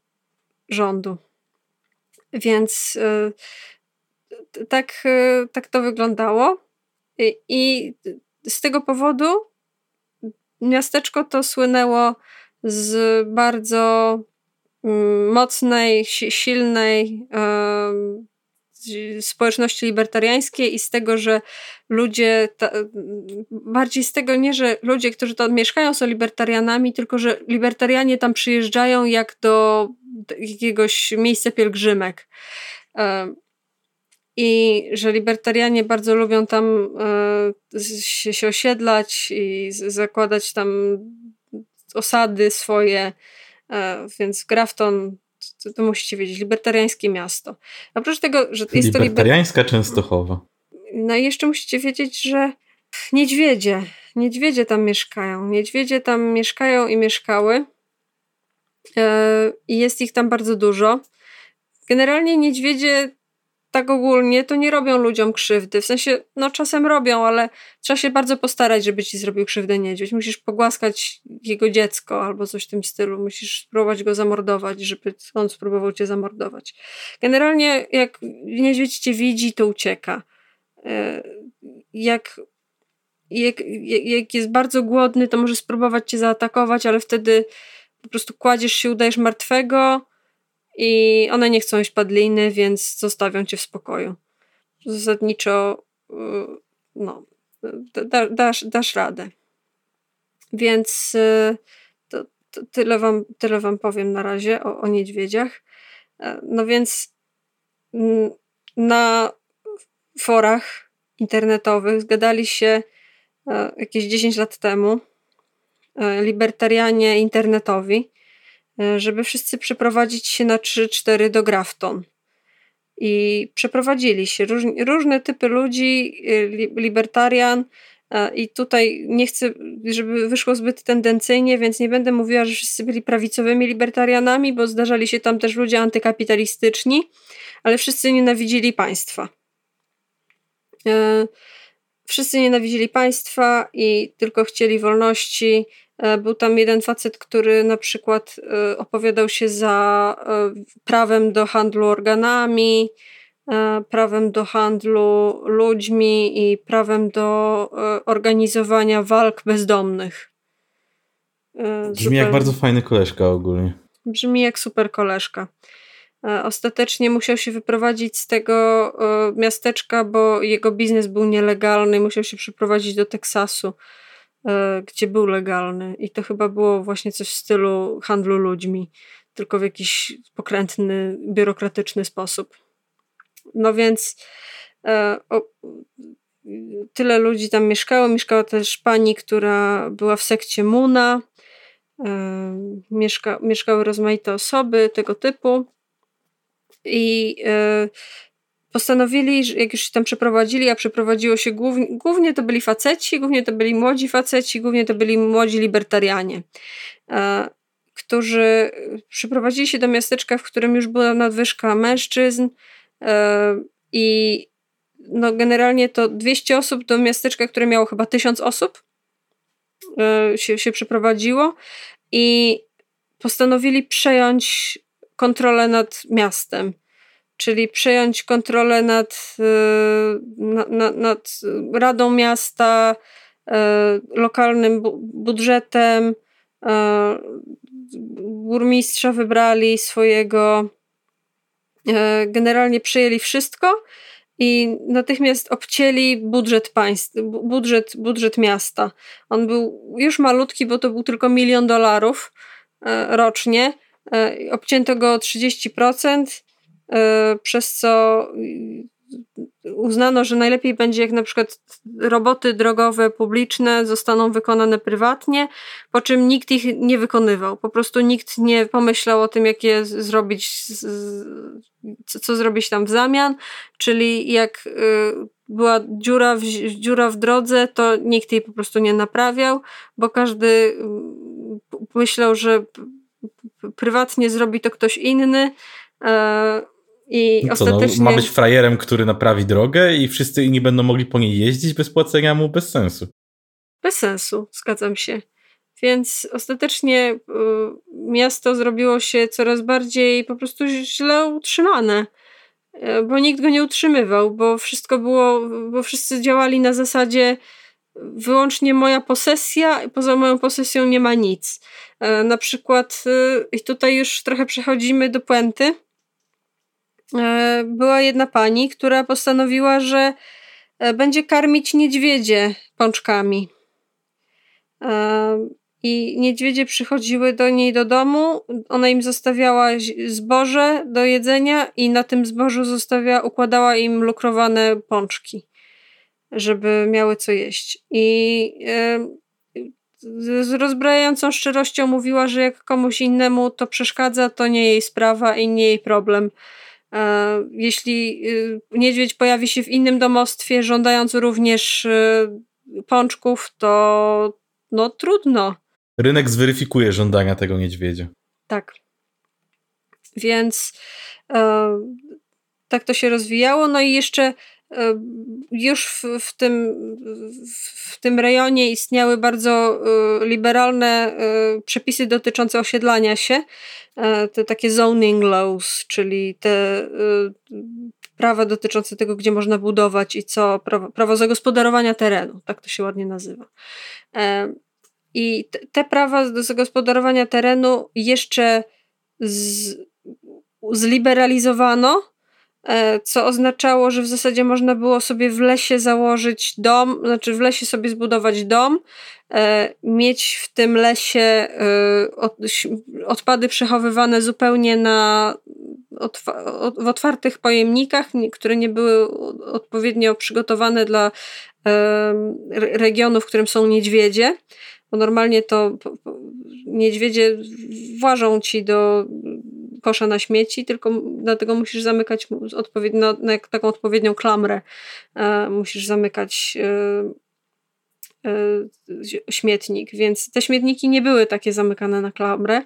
rządu. 0.68 1.16
Więc 2.33 2.98
e, 3.00 3.33
tak, 4.68 5.04
tak 5.52 5.66
to 5.66 5.83
wyglądało. 5.83 6.70
I 7.48 7.94
z 8.48 8.61
tego 8.61 8.80
powodu 8.80 9.26
miasteczko 10.61 11.24
to 11.24 11.42
słynęło 11.42 12.14
z 12.62 13.28
bardzo 13.28 14.18
mm, 14.85 15.33
mocnej, 15.33 16.04
silnej 16.04 17.26
społeczności 19.20 19.86
libertariańskiej 19.86 20.74
i 20.74 20.78
z 20.78 20.90
tego, 20.90 21.18
że 21.18 21.40
ludzie, 21.88 22.48
ta, 22.56 22.70
bardziej 23.50 24.04
z 24.04 24.12
tego 24.12 24.36
nie, 24.36 24.54
że 24.54 24.76
ludzie, 24.82 25.10
którzy 25.10 25.34
tam 25.34 25.52
mieszkają 25.52 25.94
są 25.94 26.06
libertarianami, 26.06 26.92
tylko 26.92 27.18
że 27.18 27.40
libertarianie 27.48 28.18
tam 28.18 28.34
przyjeżdżają 28.34 29.04
jak 29.04 29.36
do 29.42 29.88
jakiegoś 30.38 31.12
miejsca 31.18 31.50
pielgrzymek. 31.50 32.28
I 34.36 34.84
że 34.92 35.12
libertarianie 35.12 35.84
bardzo 35.84 36.14
lubią 36.14 36.46
tam 36.46 36.88
e, 37.00 37.80
się, 38.00 38.32
się 38.32 38.48
osiedlać 38.48 39.30
i 39.30 39.68
zakładać 39.72 40.52
tam 40.52 40.98
osady 41.94 42.50
swoje, 42.50 43.12
e, 43.70 44.06
więc 44.18 44.44
Grafton 44.44 45.16
to, 45.62 45.72
to 45.72 45.83
musicie 45.83 46.16
wiedzieć, 46.16 46.38
libertariańskie 46.38 47.09
miasto. 47.09 47.57
Oprócz 47.94 48.20
tego, 48.20 48.46
że 48.50 48.66
jest 48.72 48.92
to 48.92 48.98
Libertariańska 48.98 49.61
liber... 49.61 49.70
Częstochowa. 49.70 50.40
No 50.94 51.16
i 51.16 51.24
jeszcze 51.24 51.46
musicie 51.46 51.79
wiedzieć, 51.79 52.22
że 52.22 52.53
niedźwiedzie, 53.12 53.83
niedźwiedzie 54.16 54.66
tam 54.66 54.83
mieszkają. 54.83 55.48
Niedźwiedzie 55.48 56.00
tam 56.00 56.22
mieszkają 56.22 56.88
i 56.88 56.96
mieszkały. 56.96 57.64
E, 58.96 59.53
I 59.68 59.79
jest 59.79 60.00
ich 60.00 60.12
tam 60.12 60.29
bardzo 60.29 60.57
dużo. 60.57 61.00
Generalnie 61.88 62.37
niedźwiedzie 62.37 63.11
tak 63.70 63.90
ogólnie 63.90 64.44
to 64.44 64.56
nie 64.56 64.70
robią 64.70 64.98
ludziom 64.98 65.33
krzywdy. 65.33 65.80
W 65.80 65.87
sensie, 65.87 66.24
no 66.37 66.50
czasem 66.50 66.87
robią, 66.87 67.24
ale 67.24 67.48
trzeba 67.80 67.96
się 67.96 68.11
bardzo 68.11 68.37
postarać, 68.37 68.85
żeby 68.85 69.04
ci 69.04 69.18
zrobił 69.18 69.44
krzywdę 69.44 69.78
niedźwiedź. 69.78 70.12
Musisz 70.12 70.38
pogłaskać 70.38 71.22
jego 71.42 71.70
dziecko 71.70 72.24
albo 72.24 72.46
coś 72.46 72.64
w 72.64 72.68
tym 72.68 72.85
stylu. 72.85 73.18
Musisz 73.18 73.62
spróbować 73.62 74.04
go 74.04 74.14
zamordować, 74.14 74.80
żeby 74.80 75.14
on 75.35 75.48
spróbował 75.48 75.92
cię 75.92 76.06
zamordować. 76.06 76.74
Generalnie 77.20 77.87
jak 77.92 78.18
niedźwiedź 78.44 78.98
cię 78.98 79.12
widzi, 79.12 79.52
to 79.52 79.66
ucieka. 79.66 80.22
E, 80.85 81.22
jak, 81.92 82.40
jak, 83.30 83.61
jak 84.04 84.35
jest 84.35 84.50
bardzo 84.50 84.83
głodny, 84.83 85.28
to 85.28 85.37
może 85.37 85.56
spróbować 85.56 86.11
cię 86.11 86.18
zaatakować, 86.18 86.87
ale 86.87 87.00
wtedy 87.00 87.44
po 88.02 88.09
prostu 88.09 88.35
kładziesz 88.35 88.72
się, 88.72 88.90
udajesz 88.90 89.16
martwego, 89.16 90.09
i 90.82 91.28
one 91.32 91.50
nie 91.50 91.60
chcą 91.60 91.78
jeść 91.78 91.90
padliny, 91.90 92.50
więc 92.50 92.98
zostawią 92.98 93.44
cię 93.44 93.56
w 93.56 93.60
spokoju. 93.60 94.14
Zasadniczo 94.86 95.82
y, 96.10 96.14
no, 96.94 97.24
da, 98.06 98.28
dasz, 98.30 98.64
dasz 98.64 98.94
radę. 98.94 99.28
Więc 100.52 101.14
y, 101.14 101.56
to, 102.08 102.24
to 102.50 102.60
tyle, 102.72 102.98
wam, 102.98 103.24
tyle 103.38 103.60
wam 103.60 103.78
powiem 103.78 104.12
na 104.12 104.22
razie 104.22 104.62
o, 104.64 104.80
o 104.80 104.86
niedźwiedziach. 104.86 105.62
E, 106.20 106.40
no 106.42 106.66
więc 106.66 107.14
na 108.76 109.32
forach 110.20 110.90
internetowych 111.18 112.00
zgadali 112.00 112.46
się 112.46 112.82
e, 113.46 113.72
jakieś 113.76 114.04
10 114.04 114.36
lat 114.36 114.58
temu 114.58 115.00
e, 115.96 116.22
libertarianie 116.22 117.20
internetowi, 117.20 118.10
żeby 118.96 119.24
wszyscy 119.24 119.58
przeprowadzić 119.58 120.26
się 120.26 120.44
na 120.44 120.56
3-4 120.56 121.30
do 121.30 121.42
Grafton. 121.42 122.02
I 123.00 123.48
przeprowadzili 123.54 124.26
się 124.26 124.44
Róż, 124.44 124.64
różne 124.86 125.20
typy 125.20 125.48
ludzi, 125.48 126.22
e, 126.26 126.46
libertarian, 126.80 127.64
e, 128.10 128.34
i 128.34 128.48
tutaj 128.48 129.04
nie 129.08 129.26
chcę, 129.26 129.50
żeby 129.84 130.28
wyszło 130.28 130.54
zbyt 130.54 130.82
tendencyjnie, 130.82 131.58
więc 131.58 131.80
nie 131.80 131.88
będę 131.88 132.12
mówiła, 132.12 132.44
że 132.44 132.54
wszyscy 132.54 132.84
byli 132.84 133.02
prawicowymi 133.02 133.66
libertarianami, 133.66 134.52
bo 134.52 134.66
zdarzali 134.66 135.08
się 135.08 135.20
tam 135.20 135.38
też 135.38 135.56
ludzie 135.56 135.80
antykapitalistyczni, 135.80 137.10
ale 137.62 137.78
wszyscy 137.78 138.12
nienawidzili 138.12 138.72
państwa. 138.72 139.28
Wszyscy 142.08 142.40
nienawidzili 142.40 142.88
państwa 142.88 143.68
i 143.72 144.12
tylko 144.18 144.44
chcieli 144.44 144.78
wolności, 144.78 145.66
E, 145.89 145.89
był 146.22 146.34
tam 146.34 146.58
jeden 146.58 146.82
facet, 146.82 147.18
który 147.18 147.64
na 147.64 147.76
przykład 147.76 148.36
e, 148.52 148.78
opowiadał 148.78 149.28
się 149.28 149.48
za 149.48 150.16
e, 150.26 150.52
prawem 150.84 151.32
do 151.32 151.46
handlu 151.46 151.86
organami, 151.86 152.88
prawem 153.90 154.32
do 154.32 154.44
handlu 154.44 155.40
ludźmi 155.44 156.50
i 156.52 156.58
prawem 156.58 157.10
do 157.10 157.70
organizowania 158.06 159.02
walk 159.02 159.42
bezdomnych. 159.46 160.32
Brzmi 161.92 162.16
jak 162.16 162.30
bardzo 162.30 162.52
fajny 162.52 162.82
koleżka 162.82 163.28
ogólnie. 163.28 163.72
Brzmi 164.06 164.40
jak 164.40 164.58
super 164.58 164.90
koleżka. 164.90 165.48
Ostatecznie 166.44 167.10
musiał 167.10 167.36
się 167.36 167.52
wyprowadzić 167.52 168.18
z 168.18 168.26
tego 168.26 168.92
miasteczka, 169.36 170.04
bo 170.04 170.42
jego 170.42 170.72
biznes 170.72 171.06
był 171.06 171.24
nielegalny, 171.24 172.00
musiał 172.00 172.24
się 172.24 172.36
przeprowadzić 172.36 172.94
do 172.94 173.06
Teksasu. 173.06 173.72
E, 174.48 174.83
gdzie 174.87 175.07
był 175.07 175.26
legalny. 175.26 175.94
I 175.98 176.11
to 176.11 176.22
chyba 176.22 176.48
było 176.48 176.83
właśnie 176.83 177.12
coś 177.12 177.29
w 177.29 177.35
stylu 177.35 178.00
handlu 178.03 178.38
ludźmi, 178.38 178.90
tylko 179.35 179.59
w 179.59 179.62
jakiś 179.62 180.12
pokrętny, 180.35 181.18
biurokratyczny 181.29 182.05
sposób. 182.05 182.57
No 183.55 183.74
więc 183.74 184.26
e, 184.87 185.16
o, 185.31 185.42
tyle 186.92 187.18
ludzi 187.18 187.50
tam 187.50 187.64
mieszkało. 187.64 188.09
Mieszkała 188.09 188.44
też 188.44 188.79
pani, 188.79 189.14
która 189.14 189.90
była 189.90 190.16
w 190.16 190.22
sekcie 190.22 190.64
Muna. 190.64 191.22
Mieszka, 192.90 193.38
mieszkały 193.42 193.85
rozmaite 193.85 194.35
osoby 194.35 194.90
tego 194.94 195.14
typu. 195.14 195.66
I 196.85 197.37
postanowili, 198.72 199.59
jak 199.59 199.72
już 199.72 199.83
się 199.83 199.92
tam 199.92 200.04
przeprowadzili, 200.04 200.68
a 200.70 200.74
przeprowadziło 200.74 201.37
się 201.37 201.52
głównie, 201.52 201.87
głównie 201.90 202.35
to 202.35 202.42
byli 202.42 202.61
faceci, 202.61 203.20
głównie 203.20 203.42
to 203.42 203.52
byli 203.52 203.74
młodzi 203.74 204.09
faceci, 204.09 204.61
głównie 204.61 204.85
to 204.85 204.94
byli 204.94 205.18
młodzi 205.18 205.59
libertarianie, 205.59 206.42
e, 207.11 207.48
którzy 207.94 208.70
przeprowadzili 209.09 209.66
się 209.66 209.78
do 209.78 209.88
miasteczka, 209.88 210.38
w 210.38 210.42
którym 210.42 210.76
już 210.76 210.87
była 210.87 211.14
nadwyżka 211.14 211.74
mężczyzn 211.74 212.48
e, 213.02 213.62
i 213.92 214.46
no 215.09 215.33
generalnie 215.33 215.88
to 215.88 216.09
200 216.09 216.59
osób 216.59 216.85
do 216.85 216.98
miasteczka, 216.98 217.48
które 217.48 217.66
miało 217.66 217.87
chyba 217.87 218.06
1000 218.06 218.40
osób 218.40 218.83
e, 219.98 220.38
się, 220.38 220.59
się 220.59 220.72
przeprowadziło 220.72 221.54
i 222.12 222.59
postanowili 223.18 223.83
przejąć 223.83 224.78
kontrolę 225.16 225.68
nad 225.68 226.02
miastem 226.11 226.72
czyli 227.40 227.68
przejąć 227.68 228.22
kontrolę 228.22 228.83
nad, 228.83 229.37
nad, 230.38 230.68
y, 230.68 230.96
nad 230.96 231.40
Radą 231.74 232.11
Miasta, 232.11 232.96
y, 233.48 233.53
lokalnym 234.14 234.83
budżetem. 235.12 236.09
Y, 236.09 236.70
burmistrza 238.20 239.12
wybrali 239.12 239.79
swojego, 239.79 240.68
generalnie 242.26 242.81
przejęli 242.81 243.18
wszystko 243.18 243.83
i 244.38 244.76
natychmiast 244.88 245.53
obcięli 245.53 246.16
budżet 246.16 246.68
państw, 246.68 247.14
budżet, 247.22 247.92
budżet 247.96 248.38
miasta. 248.38 248.90
On 249.29 249.46
był 249.46 249.94
już 249.98 250.18
malutki, 250.18 250.66
bo 250.66 250.79
to 250.79 250.90
był 250.90 251.03
tylko 251.03 251.29
milion 251.29 251.66
dolarów 251.66 252.33
rocznie. 253.09 253.72
Obcięto 254.50 254.96
go 254.96 255.14
o 255.14 255.18
30%. 255.18 256.42
E, 256.92 257.38
przez 257.42 257.74
co 257.74 258.26
uznano, 259.74 260.24
że 260.24 260.37
najlepiej 260.37 260.74
będzie, 260.74 261.03
jak 261.03 261.12
na 261.12 261.22
przykład 261.22 261.61
roboty 262.00 262.55
drogowe 262.55 263.11
publiczne 263.11 263.87
zostaną 263.87 264.33
wykonane 264.33 264.79
prywatnie, 264.79 265.48
po 265.90 266.00
czym 266.00 266.29
nikt 266.29 266.50
ich 266.50 266.64
nie 266.76 266.98
wykonywał. 266.98 267.57
Po 267.57 267.68
prostu 267.68 268.00
nikt 268.00 268.38
nie 268.38 268.66
pomyślał 268.66 269.22
o 269.22 269.29
tym, 269.29 269.46
jak 269.46 269.64
je 269.64 269.85
zrobić, 269.85 270.66
co 272.07 272.37
zrobić 272.37 272.68
tam 272.68 272.85
w 272.85 272.90
zamian, 272.90 273.35
czyli 273.79 274.33
jak 274.33 274.66
y, 274.66 274.70
była 275.48 275.81
dziura 275.88 276.37
w, 276.37 276.42
dziura 276.68 277.11
w 277.11 277.16
drodze, 277.16 277.68
to 277.68 277.96
nikt 277.96 278.33
jej 278.33 278.42
po 278.42 278.53
prostu 278.53 278.79
nie 278.79 278.94
naprawiał, 278.94 279.61
bo 279.98 280.11
każdy 280.11 280.46
y, 280.46 280.76
myślał, 281.94 282.35
że 282.35 282.64
prywatnie 283.76 284.31
zrobi 284.31 284.61
to 284.61 284.70
ktoś 284.70 284.96
inny. 284.96 285.50
I 287.10 287.40
Co, 287.40 287.46
no, 287.46 287.52
ostatecznie... 287.52 288.04
No, 288.04 288.10
ma 288.10 288.16
być 288.16 288.28
frajerem, 288.28 288.76
który 288.76 289.06
naprawi 289.06 289.44
drogę 289.44 289.94
i 289.96 290.08
wszyscy 290.08 290.44
inni 290.44 290.60
będą 290.60 290.82
mogli 290.82 291.06
po 291.06 291.18
niej 291.18 291.38
jeździć 291.38 291.74
bez 291.74 291.90
płacenia 291.90 292.34
mu 292.34 292.48
bez 292.48 292.70
sensu. 292.70 293.06
Bez 293.82 293.94
sensu, 293.94 294.48
zgadzam 294.52 294.96
się. 294.96 295.22
Więc 295.82 296.28
ostatecznie 296.32 297.14
y, 297.14 297.20
miasto 297.92 298.54
zrobiło 298.54 299.00
się 299.00 299.28
coraz 299.28 299.60
bardziej 299.60 300.24
po 300.24 300.36
prostu 300.36 300.64
źle 300.66 301.26
utrzymane, 301.26 302.06
y, 302.74 303.02
bo 303.02 303.18
nikt 303.18 303.40
go 303.40 303.48
nie 303.48 303.64
utrzymywał, 303.64 304.30
bo 304.30 304.58
wszystko 304.58 304.98
było, 304.98 305.40
bo 305.70 305.82
wszyscy 305.82 306.20
działali 306.20 306.60
na 306.60 306.72
zasadzie 306.72 307.36
wyłącznie 307.96 308.74
moja 308.74 309.00
posesja, 309.00 309.88
poza 309.88 310.16
moją 310.16 310.38
posesją 310.38 310.86
nie 310.86 311.00
ma 311.00 311.14
nic. 311.14 311.60
Y, 312.04 312.24
na 312.24 312.38
przykład, 312.38 313.04
i 313.52 313.60
tutaj 313.60 313.96
już 313.96 314.22
trochę 314.22 314.46
przechodzimy 314.46 315.08
do 315.08 315.20
puenty, 315.20 315.74
była 317.64 318.00
jedna 318.00 318.26
pani, 318.26 318.68
która 318.68 319.04
postanowiła, 319.04 319.80
że 319.80 320.14
e, 320.78 320.94
będzie 320.94 321.24
karmić 321.24 321.74
niedźwiedzie 321.74 322.54
pączkami. 322.76 323.48
E, 324.82 325.48
I 325.82 326.20
niedźwiedzie 326.20 326.66
przychodziły 326.66 327.32
do 327.32 327.50
niej 327.50 327.72
do 327.72 327.84
domu, 327.84 328.40
ona 328.68 328.88
im 328.88 329.02
zostawiała 329.02 329.68
zboże 330.06 330.84
do 330.86 331.04
jedzenia 331.04 331.72
i 331.76 331.90
na 331.90 332.04
tym 332.04 332.26
zbożu 332.26 332.64
zostawia, 332.64 333.20
układała 333.20 333.76
im 333.76 334.04
lukrowane 334.04 334.76
pączki, 334.88 335.46
żeby 336.32 336.86
miały 336.88 337.16
co 337.16 337.32
jeść. 337.32 337.78
I 337.90 338.54
z 340.02 340.52
rozbrajającą 340.52 341.30
szczerością 341.30 341.86
mówiła, 341.86 342.28
że 342.28 342.40
jak 342.40 342.64
komuś 342.64 343.00
innemu 343.00 343.50
to 343.50 343.66
przeszkadza, 343.66 344.30
to 344.30 344.46
nie 344.46 344.64
jej 344.64 344.82
sprawa 344.82 345.36
i 345.36 345.48
nie 345.48 345.64
jej 345.64 345.78
problem 345.78 346.30
E, 346.30 346.69
jeśli 347.50 348.29
y, 348.29 348.61
niedźwiedź 348.70 349.14
pojawi 349.14 349.48
się 349.48 349.62
w 349.62 349.68
innym 349.68 349.98
domostwie, 349.98 350.62
żądając 350.62 351.14
również 351.14 351.85
y, 351.85 352.29
pączków, 352.87 353.55
to 353.59 354.38
no 354.72 354.90
trudno. 354.90 355.57
Rynek 355.98 356.31
zweryfikuje 356.31 356.92
żądania 356.92 357.35
tego 357.35 357.59
niedźwiedzia. 357.59 358.09
Tak. 358.46 358.72
Więc 360.16 360.72
e, 361.33 361.79
tak 362.68 362.85
to 362.85 362.94
się 362.94 363.09
rozwijało. 363.09 363.68
No 363.68 363.81
i 363.81 363.92
jeszcze 363.92 364.22
e, 364.22 364.35
już 365.50 365.87
w, 365.87 366.04
w, 366.20 366.37
tym, 366.37 366.74
w 367.85 368.00
tym 368.00 368.20
rejonie 368.20 368.70
istniały 368.70 369.16
bardzo 369.16 369.80
liberalne 370.20 371.16
przepisy 371.64 372.06
dotyczące 372.06 372.61
osiedlania 372.61 373.16
się. 373.16 373.42
E, 373.96 374.28
te 374.28 374.44
takie 374.44 374.70
zoning 374.70 375.24
laws, 375.24 375.85
czyli 375.87 376.35
te 376.35 376.88
prawa 378.20 378.46
dotyczące 378.46 378.96
tego, 378.96 379.16
gdzie 379.16 379.33
można 379.33 379.59
budować 379.59 380.16
i 380.16 380.24
co, 380.24 380.59
prawo, 380.59 380.90
prawo 380.90 381.16
zagospodarowania 381.16 381.94
terenu, 381.94 382.40
tak 382.44 382.61
to 382.61 382.68
się 382.68 382.83
ładnie 382.83 383.06
nazywa. 383.06 383.44
E, 384.16 384.52
I 385.14 385.48
te 385.72 385.85
prawa 385.85 386.30
do 386.30 386.42
zagospodarowania 386.42 387.26
terenu 387.26 387.90
jeszcze 387.94 388.64
z, 389.20 389.76
zliberalizowano, 390.72 392.02
e, 392.02 392.09
co 393.04 393.26
oznaczało, 393.26 393.90
że 393.90 394.02
w 394.02 394.06
zasadzie 394.06 394.44
można 394.44 394.74
było 394.74 395.00
sobie 395.00 395.30
w 395.30 395.40
lesie 395.40 395.78
założyć 395.78 396.54
dom, 396.58 397.00
znaczy 397.04 397.34
w 397.34 397.40
lesie 397.40 397.66
sobie 397.66 397.90
zbudować 397.90 398.44
dom, 398.44 398.78
E, 399.34 399.74
mieć 399.82 400.40
w 400.42 400.52
tym 400.52 400.76
lesie 400.76 401.20
e, 401.20 402.08
odpady 403.06 403.48
przechowywane 403.48 404.22
zupełnie 404.22 404.76
na 404.76 405.34
w 406.80 406.86
otwartych 406.86 407.38
pojemnikach, 407.38 408.06
które 408.32 408.56
nie 408.56 408.68
były 408.68 409.10
odpowiednio 409.44 410.14
przygotowane 410.14 410.84
dla 410.84 411.10
regionu, 412.52 413.20
w 413.20 413.26
którym 413.26 413.46
są 413.46 413.66
niedźwiedzie, 413.66 414.36
bo 414.90 414.98
normalnie 414.98 415.42
to 415.42 415.78
niedźwiedzie 416.66 417.38
włażą 418.00 418.40
ci 418.40 418.64
do 418.64 419.04
kosza 419.82 420.06
na 420.06 420.18
śmieci, 420.18 420.64
tylko 420.64 420.90
dlatego 421.16 421.54
musisz 421.54 421.82
zamykać 421.82 422.28
na 423.20 423.38
taką 423.50 423.68
odpowiednią 423.68 424.14
klamrę 424.14 424.60
e, 425.14 425.50
musisz 425.50 425.86
zamykać 425.86 426.56
E, 428.26 428.68
śmietnik, 429.30 429.90
więc 429.92 430.30
te 430.30 430.42
śmietniki 430.42 430.88
nie 430.88 431.02
były 431.02 431.26
takie 431.26 431.52
zamykane 431.52 432.00
na 432.00 432.12
klamrę, 432.12 432.62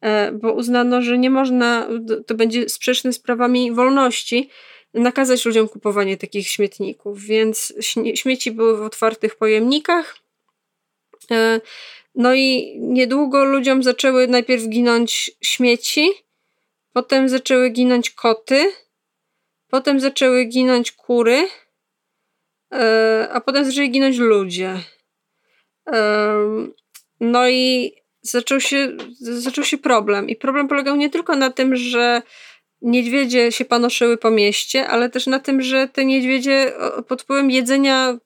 e, 0.00 0.32
bo 0.32 0.52
uznano, 0.52 1.02
że 1.02 1.18
nie 1.18 1.30
można, 1.30 1.88
to 2.26 2.34
będzie 2.34 2.68
sprzeczne 2.68 3.12
z 3.12 3.18
prawami 3.18 3.72
wolności, 3.72 4.50
nakazać 4.94 5.44
ludziom 5.44 5.68
kupowanie 5.68 6.16
takich 6.16 6.48
śmietników, 6.48 7.22
więc 7.22 7.74
śmieci 8.14 8.50
były 8.50 8.76
w 8.76 8.82
otwartych 8.82 9.36
pojemnikach. 9.36 10.16
E, 11.30 11.60
no 12.14 12.34
i 12.34 12.76
niedługo 12.80 13.44
ludziom 13.44 13.82
zaczęły 13.82 14.26
najpierw 14.26 14.68
ginąć 14.68 15.30
śmieci, 15.40 16.10
potem 16.98 17.28
zaczęły 17.28 17.70
ginąć 17.70 18.10
koty, 18.10 18.72
potem 19.68 20.00
zaczęły 20.00 20.44
ginąć 20.44 20.92
kury, 20.92 21.48
a 23.32 23.40
potem 23.40 23.64
zaczęli 23.64 23.90
ginąć 23.90 24.18
ludzie. 24.18 24.74
No 27.20 27.48
i 27.48 27.92
zaczął 28.22 28.60
się, 28.60 28.96
zaczął 29.20 29.64
się 29.64 29.78
problem. 29.78 30.28
I 30.28 30.36
problem 30.36 30.68
polegał 30.68 30.96
nie 30.96 31.10
tylko 31.10 31.36
na 31.36 31.50
tym, 31.50 31.76
że 31.76 32.22
niedźwiedzie 32.82 33.52
się 33.52 33.64
panoszyły 33.64 34.16
po 34.16 34.30
mieście, 34.30 34.88
ale 34.88 35.10
też 35.10 35.26
na 35.26 35.38
tym, 35.38 35.62
że 35.62 35.88
te 35.88 36.04
niedźwiedzie 36.04 36.72
pod 37.08 37.22
wpływem 37.22 37.50
jedzenia 37.50 38.18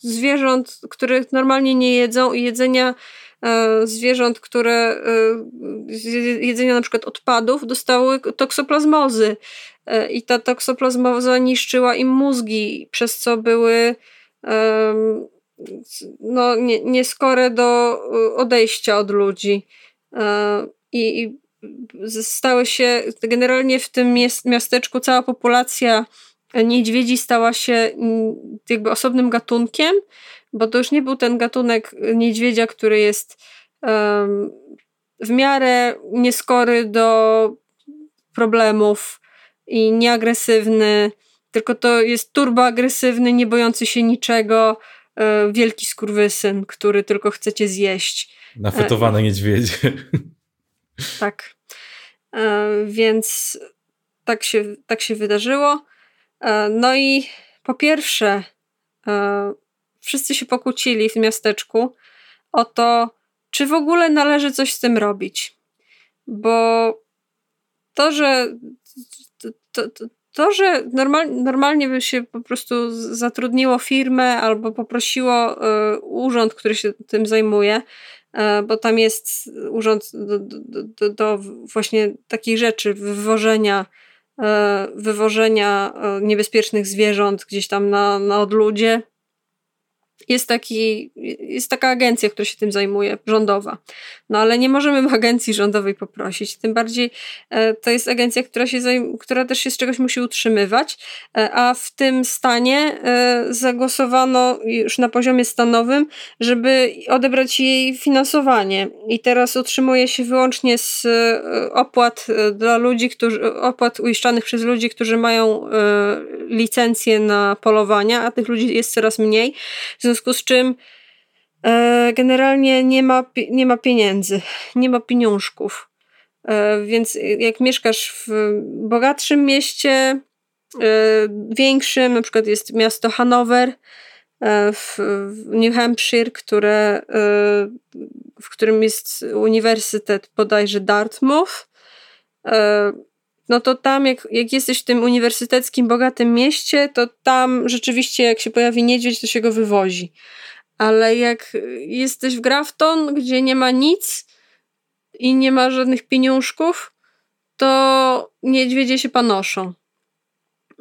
zwierząt, 0.00 0.80
których 0.90 1.32
normalnie 1.32 1.74
nie 1.74 1.94
jedzą 1.94 2.32
i 2.32 2.42
jedzenia 2.42 2.88
e, 2.88 2.94
zwierząt, 3.84 4.40
które 4.40 5.02
z 5.88 6.04
jedzenia 6.44 6.74
na 6.74 6.80
przykład 6.80 7.04
odpadów 7.04 7.66
dostały 7.66 8.20
toksoplazmozy 8.20 9.36
i 10.10 10.22
ta 10.22 10.38
toksoplazmoza 10.38 11.38
niszczyła 11.38 11.94
im 11.94 12.08
mózgi, 12.08 12.88
przez 12.90 13.18
co 13.18 13.36
były 13.36 13.94
no, 16.20 16.56
nie, 16.56 16.80
nieskore 16.80 17.50
do 17.50 18.00
odejścia 18.36 18.98
od 18.98 19.10
ludzi. 19.10 19.66
I, 20.92 21.22
i 21.22 21.38
stały 22.22 22.66
się, 22.66 23.02
generalnie 23.22 23.78
w 23.78 23.88
tym 23.88 24.14
miasteczku 24.44 25.00
cała 25.00 25.22
populacja 25.22 26.06
niedźwiedzi 26.64 27.18
stała 27.18 27.52
się 27.52 27.90
jakby 28.70 28.90
osobnym 28.90 29.30
gatunkiem, 29.30 29.94
bo 30.52 30.66
to 30.66 30.78
już 30.78 30.90
nie 30.90 31.02
był 31.02 31.16
ten 31.16 31.38
gatunek 31.38 31.94
niedźwiedzia, 32.14 32.66
który 32.66 32.98
jest 32.98 33.38
um, 33.82 34.50
w 35.20 35.30
miarę 35.30 35.94
nieskory 36.12 36.84
do 36.84 37.56
problemów 38.34 39.20
i 39.66 39.92
nieagresywny, 39.92 41.12
tylko 41.50 41.74
to 41.74 42.02
jest 42.02 42.32
turboagresywny, 42.32 43.32
nie 43.32 43.46
bojący 43.46 43.86
się 43.86 44.02
niczego, 44.02 44.78
e, 45.16 45.52
wielki 45.52 45.86
skurwysyn, 45.86 46.66
który 46.66 47.04
tylko 47.04 47.30
chcecie 47.30 47.68
zjeść. 47.68 48.36
Nafetowane 48.56 49.18
e, 49.18 49.22
niedźwiedzie. 49.22 49.76
Tak. 51.20 51.54
E, 52.36 52.68
więc 52.86 53.58
tak 54.24 54.42
się, 54.42 54.64
tak 54.86 55.00
się 55.00 55.14
wydarzyło. 55.14 55.84
E, 56.40 56.68
no 56.68 56.96
i 56.96 57.28
po 57.62 57.74
pierwsze, 57.74 58.44
e, 59.06 59.52
wszyscy 60.00 60.34
się 60.34 60.46
pokłócili 60.46 61.10
w 61.10 61.16
miasteczku 61.16 61.94
o 62.52 62.64
to, 62.64 63.10
czy 63.50 63.66
w 63.66 63.72
ogóle 63.72 64.10
należy 64.10 64.52
coś 64.52 64.72
z 64.72 64.80
tym 64.80 64.98
robić. 64.98 65.58
Bo 66.26 66.94
to, 67.94 68.12
że 68.12 68.56
to, 69.72 69.88
to, 69.88 70.06
to 70.32 70.52
że 70.52 70.84
normal, 70.92 71.30
normalnie 71.34 71.88
by 71.88 72.00
się 72.00 72.22
po 72.22 72.40
prostu 72.40 72.74
zatrudniło 73.14 73.78
firmę 73.78 74.40
albo 74.40 74.72
poprosiło 74.72 75.64
y, 75.94 76.00
urząd, 76.00 76.54
który 76.54 76.74
się 76.74 76.92
tym 76.92 77.26
zajmuje, 77.26 77.82
y, 78.34 78.62
bo 78.62 78.76
tam 78.76 78.98
jest 78.98 79.50
urząd 79.70 80.10
do, 80.12 80.38
do, 80.38 80.82
do, 80.82 81.10
do 81.10 81.38
właśnie 81.72 82.14
takich 82.28 82.58
rzeczy, 82.58 82.94
wywożenia 82.94 83.86
E, 84.42 84.88
wywożenia 84.94 85.92
e, 85.94 86.20
niebezpiecznych 86.22 86.86
zwierząt 86.86 87.44
gdzieś 87.44 87.68
tam 87.68 87.90
na, 87.90 88.18
na 88.18 88.40
odludzie 88.40 89.02
jest, 90.28 90.48
taki, 90.48 91.10
jest 91.40 91.70
taka 91.70 91.88
agencja, 91.88 92.30
która 92.30 92.44
się 92.44 92.56
tym 92.56 92.72
zajmuje, 92.72 93.18
rządowa. 93.26 93.78
No 94.30 94.38
ale 94.38 94.58
nie 94.58 94.68
możemy 94.68 95.10
agencji 95.10 95.54
rządowej 95.54 95.94
poprosić. 95.94 96.56
Tym 96.56 96.74
bardziej 96.74 97.10
e, 97.50 97.74
to 97.74 97.90
jest 97.90 98.08
agencja, 98.08 98.42
która, 98.42 98.66
się 98.66 98.78
zajm- 98.78 99.18
która 99.18 99.44
też 99.44 99.58
się 99.58 99.70
z 99.70 99.76
czegoś 99.76 99.98
musi 99.98 100.20
utrzymywać, 100.20 100.98
e, 101.36 101.50
a 101.52 101.74
w 101.74 101.90
tym 101.90 102.24
stanie 102.24 102.98
e, 103.04 103.44
zagłosowano 103.50 104.58
już 104.64 104.98
na 104.98 105.08
poziomie 105.08 105.44
stanowym, 105.44 106.06
żeby 106.40 106.94
odebrać 107.08 107.60
jej 107.60 107.96
finansowanie. 107.96 108.88
I 109.08 109.20
teraz 109.20 109.56
utrzymuje 109.56 110.08
się 110.08 110.24
wyłącznie 110.24 110.78
z 110.78 111.06
e, 111.06 111.72
opłat 111.72 112.26
e, 112.28 112.50
dla 112.50 112.76
ludzi, 112.76 113.10
którzy, 113.10 113.54
opłat 113.54 114.00
uiszczanych 114.00 114.44
przez 114.44 114.62
ludzi, 114.62 114.90
którzy 114.90 115.16
mają 115.16 115.68
e, 115.68 115.70
licencję 116.48 117.20
na 117.20 117.56
polowania, 117.60 118.22
a 118.22 118.30
tych 118.30 118.48
ludzi 118.48 118.74
jest 118.74 118.94
coraz 118.94 119.18
mniej. 119.18 119.54
W 119.98 120.02
związku 120.10 120.32
z 120.32 120.44
czym 120.44 120.74
e, 121.62 122.12
generalnie 122.16 122.84
nie 122.84 123.02
ma, 123.02 123.24
nie 123.50 123.66
ma 123.66 123.76
pieniędzy, 123.76 124.40
nie 124.74 124.90
ma 124.90 125.00
pieniążków. 125.00 125.90
E, 126.48 126.82
więc 126.84 127.18
jak 127.38 127.60
mieszkasz 127.60 128.24
w 128.26 128.52
bogatszym 128.88 129.44
mieście, 129.44 129.90
e, 129.90 130.20
większym, 131.50 132.14
na 132.14 132.22
przykład 132.22 132.46
jest 132.46 132.72
miasto 132.72 133.10
Hanower 133.10 133.72
w, 134.72 134.98
New 135.46 135.74
Hampshire, 135.74 136.32
które, 136.32 137.02
w 138.42 138.50
którym 138.50 138.82
jest 138.82 139.22
uniwersytet 139.34 140.30
bodajże 140.36 140.80
Dartmouth, 140.80 141.68
no 143.50 143.60
to 143.60 143.74
tam, 143.74 144.06
jak, 144.06 144.28
jak 144.30 144.52
jesteś 144.52 144.80
w 144.80 144.84
tym 144.84 145.02
uniwersyteckim, 145.02 145.88
bogatym 145.88 146.34
mieście, 146.34 146.88
to 146.94 147.06
tam 147.22 147.68
rzeczywiście, 147.68 148.22
jak 148.22 148.40
się 148.40 148.50
pojawi 148.50 148.82
niedźwiedź, 148.82 149.20
to 149.20 149.26
się 149.26 149.40
go 149.40 149.52
wywozi. 149.52 150.12
Ale 150.78 151.16
jak 151.16 151.56
jesteś 151.78 152.36
w 152.36 152.40
Grafton, 152.40 153.14
gdzie 153.14 153.42
nie 153.42 153.54
ma 153.54 153.70
nic 153.70 154.26
i 155.18 155.34
nie 155.34 155.52
ma 155.52 155.70
żadnych 155.70 156.08
pieniążków, 156.08 156.92
to 157.56 158.32
niedźwiedzie 158.42 158.98
się 158.98 159.08
panoszą. 159.08 159.72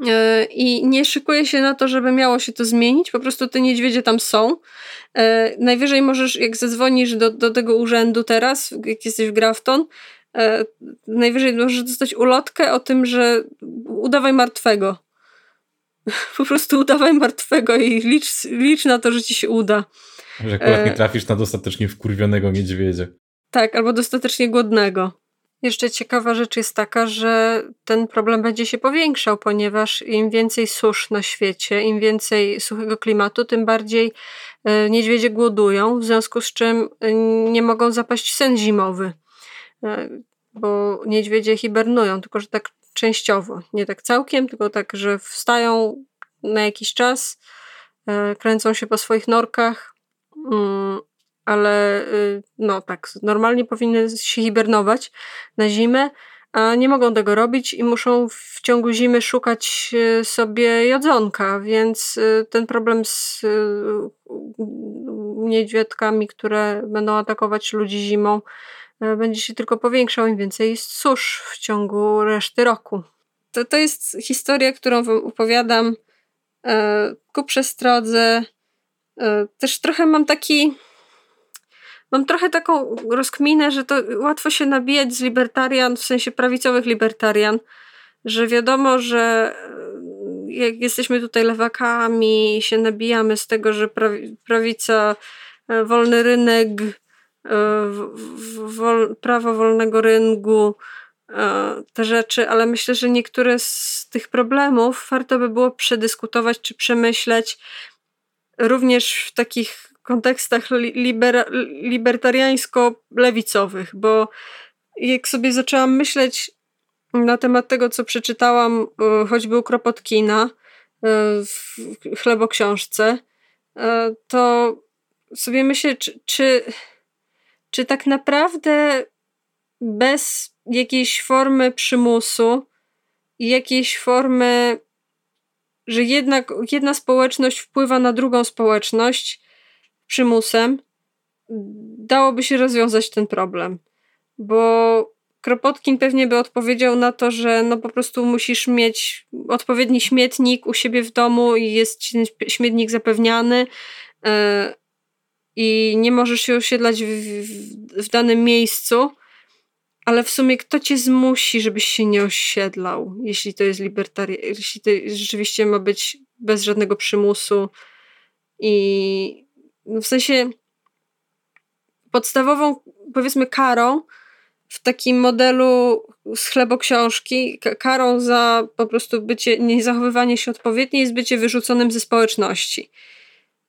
E, 0.07 0.45
I 0.45 0.85
nie 0.85 1.05
szykuje 1.05 1.45
się 1.45 1.61
na 1.61 1.75
to, 1.75 1.87
żeby 1.87 2.11
miało 2.11 2.39
się 2.39 2.53
to 2.53 2.65
zmienić, 2.65 3.11
po 3.11 3.19
prostu 3.19 3.47
te 3.47 3.61
niedźwiedzie 3.61 4.03
tam 4.03 4.19
są. 4.19 4.57
E, 5.13 5.55
najwyżej 5.59 6.01
możesz, 6.01 6.35
jak 6.35 6.57
zadzwonisz 6.57 7.15
do, 7.15 7.31
do 7.31 7.51
tego 7.51 7.75
urzędu 7.75 8.23
teraz, 8.23 8.73
jak 8.85 9.05
jesteś 9.05 9.29
w 9.29 9.33
Grafton, 9.33 9.85
najwyżej 11.07 11.53
możesz 11.53 11.83
dostać 11.83 12.15
ulotkę 12.15 12.73
o 12.73 12.79
tym, 12.79 13.05
że 13.05 13.43
udawaj 13.85 14.33
martwego. 14.33 14.97
Po 16.37 16.45
prostu 16.45 16.79
udawaj 16.79 17.13
martwego 17.13 17.75
i 17.75 18.01
licz, 18.01 18.43
licz 18.43 18.85
na 18.85 18.99
to, 18.99 19.11
że 19.11 19.21
ci 19.21 19.33
się 19.33 19.49
uda. 19.49 19.85
Że 20.47 20.55
akurat 20.55 20.85
nie 20.85 20.93
trafisz 20.93 21.27
na 21.27 21.35
dostatecznie 21.35 21.87
wkurwionego 21.87 22.51
niedźwiedzia. 22.51 23.07
Tak, 23.51 23.75
albo 23.75 23.93
dostatecznie 23.93 24.49
głodnego. 24.49 25.19
Jeszcze 25.61 25.89
ciekawa 25.89 26.33
rzecz 26.35 26.57
jest 26.57 26.75
taka, 26.75 27.07
że 27.07 27.63
ten 27.85 28.07
problem 28.07 28.41
będzie 28.41 28.65
się 28.65 28.77
powiększał, 28.77 29.37
ponieważ 29.37 30.01
im 30.01 30.29
więcej 30.29 30.67
susz 30.67 31.09
na 31.09 31.21
świecie, 31.21 31.81
im 31.81 31.99
więcej 31.99 32.59
suchego 32.61 32.97
klimatu, 32.97 33.45
tym 33.45 33.65
bardziej 33.65 34.11
e, 34.63 34.89
niedźwiedzie 34.89 35.29
głodują, 35.29 35.99
w 35.99 36.05
związku 36.05 36.41
z 36.41 36.53
czym 36.53 36.89
e, 36.99 37.13
nie 37.51 37.61
mogą 37.61 37.91
zapaść 37.91 38.35
sen 38.35 38.57
zimowy, 38.57 39.05
e, 39.05 39.13
bo 40.53 41.01
niedźwiedzie 41.05 41.57
hibernują, 41.57 42.21
tylko 42.21 42.39
że 42.39 42.47
tak 42.47 42.69
częściowo, 42.93 43.59
nie 43.73 43.85
tak 43.85 44.01
całkiem, 44.01 44.47
tylko 44.47 44.69
tak, 44.69 44.91
że 44.93 45.19
wstają 45.19 46.03
na 46.43 46.61
jakiś 46.65 46.93
czas, 46.93 47.39
kręcą 48.39 48.73
się 48.73 48.87
po 48.87 48.97
swoich 48.97 49.27
norkach, 49.27 49.95
mm, 50.51 50.99
ale 51.45 52.05
y, 52.13 52.43
no 52.57 52.81
tak, 52.81 53.09
normalnie 53.23 53.65
powinny 53.65 54.09
się 54.17 54.41
hibernować 54.41 55.11
na 55.57 55.69
zimę, 55.69 56.09
a 56.51 56.75
nie 56.75 56.89
mogą 56.89 57.13
tego 57.13 57.35
robić 57.35 57.73
i 57.73 57.83
muszą 57.83 58.29
w 58.29 58.59
ciągu 58.63 58.91
zimy 58.91 59.21
szukać 59.21 59.91
y, 59.93 60.25
sobie 60.25 60.87
jadzonka, 60.87 61.59
więc 61.59 62.19
ten 62.49 62.67
problem 62.67 63.05
z 63.05 63.41
niedźwiadkami, 65.37 66.27
które 66.27 66.83
będą 66.87 67.13
atakować 67.13 67.73
ludzi 67.73 67.99
zimą, 67.99 68.41
będzie 69.17 69.41
się 69.41 69.53
tylko 69.53 69.77
powiększał, 69.77 70.27
im 70.27 70.37
więcej 70.37 70.69
jest 70.69 70.91
susz 70.91 71.41
w 71.45 71.57
ciągu 71.57 72.23
reszty 72.23 72.63
roku. 72.63 73.03
To, 73.51 73.65
to 73.65 73.77
jest 73.77 74.17
historia, 74.21 74.73
którą 74.73 75.03
wam 75.03 75.17
opowiadam 75.17 75.95
ku 77.33 77.43
przestrodze. 77.43 78.43
Też 79.57 79.79
trochę 79.79 80.05
mam 80.05 80.25
taki 80.25 80.77
mam 82.11 82.25
trochę 82.25 82.49
taką 82.49 82.95
rozkminę, 83.11 83.71
że 83.71 83.85
to 83.85 83.95
łatwo 84.19 84.49
się 84.49 84.65
nabijać 84.65 85.13
z 85.13 85.21
libertarian, 85.21 85.95
w 85.95 86.03
sensie 86.03 86.31
prawicowych 86.31 86.85
libertarian, 86.85 87.59
że 88.25 88.47
wiadomo, 88.47 88.99
że 88.99 89.53
e, 90.47 90.51
jak 90.51 90.75
jesteśmy 90.75 91.19
tutaj 91.19 91.43
lewakami, 91.43 92.59
się 92.61 92.77
nabijamy 92.77 93.37
z 93.37 93.47
tego, 93.47 93.73
że 93.73 93.89
prawica, 94.45 95.15
e, 95.67 95.85
wolny 95.85 96.23
rynek, 96.23 96.67
e, 96.81 96.93
wol, 98.65 99.15
prawo 99.15 99.53
wolnego 99.53 100.01
rynku, 100.01 100.75
te 101.93 102.05
rzeczy, 102.05 102.49
ale 102.49 102.65
myślę, 102.65 102.95
że 102.95 103.09
niektóre 103.09 103.59
z 103.59 104.07
tych 104.11 104.27
problemów 104.27 105.07
warto 105.11 105.39
by 105.39 105.49
było 105.49 105.71
przedyskutować 105.71 106.61
czy 106.61 106.75
przemyśleć 106.75 107.57
również 108.57 109.13
w 109.13 109.33
takich 109.33 109.93
kontekstach 110.03 110.67
liber, 110.71 111.51
libertariańsko-lewicowych, 111.81 113.87
bo 113.93 114.29
jak 114.97 115.27
sobie 115.27 115.53
zaczęłam 115.53 115.95
myśleć 115.95 116.51
na 117.13 117.37
temat 117.37 117.67
tego, 117.67 117.89
co 117.89 118.03
przeczytałam 118.03 118.87
e, 119.01 119.25
choćby 119.27 119.57
u 119.57 119.63
Kropotkina 119.63 120.43
e, 120.43 120.49
w 121.45 121.75
chleboksiążce, 122.17 123.17
e, 123.77 124.15
to 124.27 124.75
sobie 125.35 125.63
myślę, 125.63 125.95
czy, 125.95 126.19
czy, 126.25 126.63
czy 127.69 127.85
tak 127.85 128.05
naprawdę 128.05 129.05
bez 129.81 130.55
jakiejś 130.65 131.21
formy 131.21 131.71
przymusu 131.71 132.65
i 133.39 133.49
jakiejś 133.49 133.97
formy, 133.97 134.79
że 135.87 136.03
jednak 136.03 136.53
jedna 136.71 136.93
społeczność 136.93 137.59
wpływa 137.59 137.99
na 137.99 138.13
drugą 138.13 138.43
społeczność, 138.43 139.41
przymusem, 140.07 140.81
dałoby 141.97 142.43
się 142.43 142.57
rozwiązać 142.57 143.09
ten 143.09 143.27
problem. 143.27 143.79
Bo 144.37 145.19
Kropotkin 145.41 145.97
pewnie 145.97 146.27
by 146.27 146.37
odpowiedział 146.37 146.95
na 146.95 147.11
to, 147.11 147.31
że 147.31 147.63
no 147.63 147.77
po 147.77 147.89
prostu 147.89 148.25
musisz 148.25 148.67
mieć 148.67 149.27
odpowiedni 149.47 150.01
śmietnik 150.01 150.67
u 150.67 150.73
siebie 150.73 151.03
w 151.03 151.11
domu 151.11 151.55
i 151.55 151.71
jest 151.71 152.01
śmietnik 152.47 152.91
zapewniany 152.91 153.67
yy, 154.23 154.31
i 155.61 155.97
nie 155.97 156.11
możesz 156.11 156.41
się 156.41 156.55
osiedlać 156.55 157.03
w, 157.03 157.07
w, 157.07 158.05
w, 158.05 158.09
danym 158.09 158.43
miejscu, 158.43 159.11
ale 160.05 160.23
w 160.23 160.29
sumie 160.29 160.57
kto 160.57 160.79
cię 160.79 160.97
zmusi, 160.97 161.61
żebyś 161.61 161.85
się 161.85 162.05
nie 162.05 162.23
osiedlał, 162.23 163.15
jeśli 163.23 163.53
to 163.53 163.63
jest 163.63 163.79
libertarian, 163.79 164.39
jeśli 164.43 164.81
to 164.81 164.91
rzeczywiście 165.05 165.65
ma 165.65 165.79
być 165.79 166.17
bez 166.37 166.63
żadnego 166.63 166.95
przymusu 166.95 167.69
i 168.59 169.45
no 169.85 170.01
w 170.01 170.07
sensie 170.07 170.49
podstawową 172.11 172.75
powiedzmy 173.13 173.47
karą 173.47 174.01
w 174.67 174.81
takim 174.81 175.19
modelu 175.19 176.03
z 176.35 176.47
chleboksiążki 176.47 177.59
karą 177.79 178.19
za 178.19 178.67
po 178.75 178.85
prostu 178.85 179.21
bycie, 179.21 179.59
niezachowywanie 179.59 180.37
się 180.37 180.51
odpowiednie 180.51 180.99
jest 180.99 181.13
bycie 181.13 181.37
wyrzuconym 181.37 181.91
ze 181.91 181.99
społeczności. 181.99 182.91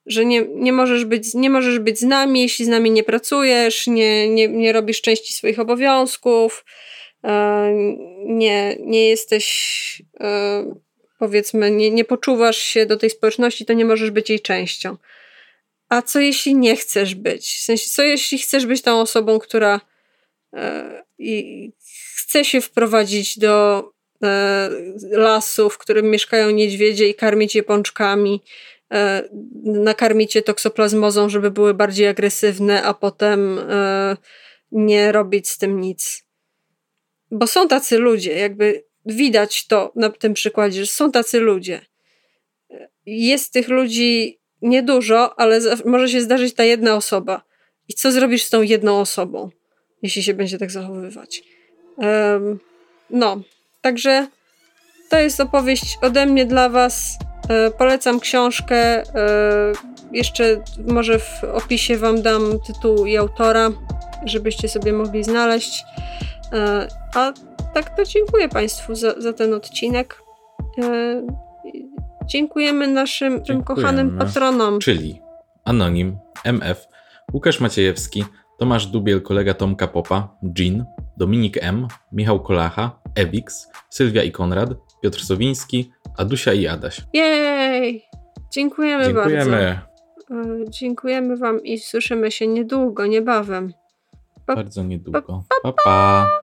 Że 0.06 0.24
nie, 0.24 0.46
nie, 0.54 0.72
możesz 0.72 1.04
być, 1.04 1.34
nie 1.34 1.50
możesz 1.50 1.78
być 1.78 1.98
z 1.98 2.02
nami, 2.02 2.42
jeśli 2.42 2.64
z 2.64 2.68
nami 2.68 2.90
nie 2.90 3.04
pracujesz, 3.04 3.86
nie, 3.86 4.28
nie, 4.28 4.48
nie 4.48 4.72
robisz 4.72 5.00
części 5.00 5.32
swoich 5.32 5.58
obowiązków, 5.58 6.64
e, 7.24 7.72
nie, 8.24 8.76
nie 8.80 9.08
jesteś, 9.08 10.02
e, 10.20 10.74
powiedzmy, 11.18 11.70
nie, 11.70 11.90
nie 11.90 12.04
poczuwasz 12.04 12.58
się 12.58 12.86
do 12.86 12.96
tej 12.96 13.10
społeczności, 13.10 13.64
to 13.64 13.72
nie 13.72 13.84
możesz 13.84 14.10
być 14.10 14.30
jej 14.30 14.40
częścią. 14.40 14.96
A 15.88 16.02
co 16.02 16.20
jeśli 16.20 16.54
nie 16.54 16.76
chcesz 16.76 17.14
być? 17.14 17.54
W 17.54 17.60
sensie, 17.60 17.90
co 17.90 18.02
jeśli 18.02 18.38
chcesz 18.38 18.66
być 18.66 18.82
tą 18.82 19.00
osobą, 19.00 19.38
która 19.38 19.80
E, 20.54 21.02
chce 22.16 22.44
się 22.44 22.60
wprowadzić 22.60 23.38
do 23.38 23.84
lasu, 25.10 25.70
w 25.70 25.78
którym 25.78 26.10
mieszkają 26.10 26.50
niedźwiedzie 26.50 27.08
i 27.08 27.14
karmić 27.14 27.54
je 27.54 27.62
pączkami, 27.62 28.42
nakarmić 29.64 30.34
je 30.34 30.42
toksoplazmozą, 30.42 31.28
żeby 31.28 31.50
były 31.50 31.74
bardziej 31.74 32.06
agresywne, 32.06 32.82
a 32.82 32.94
potem 32.94 33.60
nie 34.72 35.12
robić 35.12 35.48
z 35.48 35.58
tym 35.58 35.80
nic. 35.80 36.24
Bo 37.30 37.46
są 37.46 37.68
tacy 37.68 37.98
ludzie, 37.98 38.32
jakby 38.32 38.84
widać 39.06 39.66
to 39.66 39.92
na 39.96 40.10
tym 40.10 40.34
przykładzie, 40.34 40.80
że 40.80 40.86
są 40.86 41.12
tacy 41.12 41.40
ludzie. 41.40 41.80
Jest 43.06 43.52
tych 43.52 43.68
ludzi 43.68 44.40
niedużo, 44.62 45.40
ale 45.40 45.60
może 45.84 46.08
się 46.08 46.20
zdarzyć 46.20 46.54
ta 46.54 46.64
jedna 46.64 46.96
osoba. 46.96 47.42
I 47.88 47.94
co 47.94 48.12
zrobisz 48.12 48.42
z 48.42 48.50
tą 48.50 48.62
jedną 48.62 49.00
osobą? 49.00 49.50
jeśli 50.02 50.22
się 50.22 50.34
będzie 50.34 50.58
tak 50.58 50.70
zachowywać. 50.70 51.42
Um, 51.96 52.60
no, 53.10 53.40
także 53.80 54.26
to 55.08 55.18
jest 55.18 55.40
opowieść 55.40 55.98
ode 56.02 56.26
mnie 56.26 56.46
dla 56.46 56.68
Was. 56.68 57.18
E, 57.50 57.70
polecam 57.70 58.20
książkę. 58.20 58.76
E, 58.76 59.72
jeszcze 60.12 60.62
może 60.88 61.18
w 61.18 61.44
opisie 61.44 61.96
Wam 61.96 62.22
dam 62.22 62.42
tytuł 62.66 63.06
i 63.06 63.16
autora, 63.16 63.70
żebyście 64.24 64.68
sobie 64.68 64.92
mogli 64.92 65.24
znaleźć. 65.24 65.84
E, 66.52 66.88
a 67.14 67.32
tak 67.74 67.96
to 67.96 68.04
dziękuję 68.04 68.48
Państwu 68.48 68.94
za, 68.94 69.20
za 69.20 69.32
ten 69.32 69.54
odcinek. 69.54 70.22
Dziękujemy 72.26 72.88
naszym 72.88 73.44
dziękujemy. 73.44 73.64
kochanym 73.64 74.18
patronom. 74.18 74.78
Czyli 74.80 75.20
Anonim, 75.64 76.18
MF, 76.44 76.88
Łukasz 77.32 77.60
Maciejewski, 77.60 78.24
Tomasz 78.58 78.86
Dubiel, 78.86 79.22
kolega 79.22 79.54
Tomka 79.54 79.88
Popa, 79.88 80.36
Jean, 80.58 80.84
Dominik 81.16 81.58
M, 81.60 81.88
Michał 82.12 82.40
Kolacha, 82.40 83.00
Ewix, 83.14 83.68
Sylwia 83.90 84.22
i 84.22 84.32
Konrad, 84.32 84.70
Piotr 85.02 85.24
Sowiński, 85.24 85.92
Adusia 86.20 86.52
i 86.52 86.66
Adaś. 86.66 87.00
Jej! 87.12 88.04
Dziękujemy, 88.52 89.04
Dziękujemy. 89.04 89.80
bardzo. 90.30 90.60
E, 90.64 90.70
dziękujemy 90.70 91.36
Wam 91.36 91.64
i 91.64 91.78
słyszymy 91.78 92.30
się 92.30 92.46
niedługo, 92.46 93.06
niebawem. 93.06 93.72
Pa, 94.46 94.54
bardzo 94.54 94.82
niedługo. 94.82 95.44
Pa, 95.62 95.72
pa. 95.72 95.82
pa. 95.84 96.40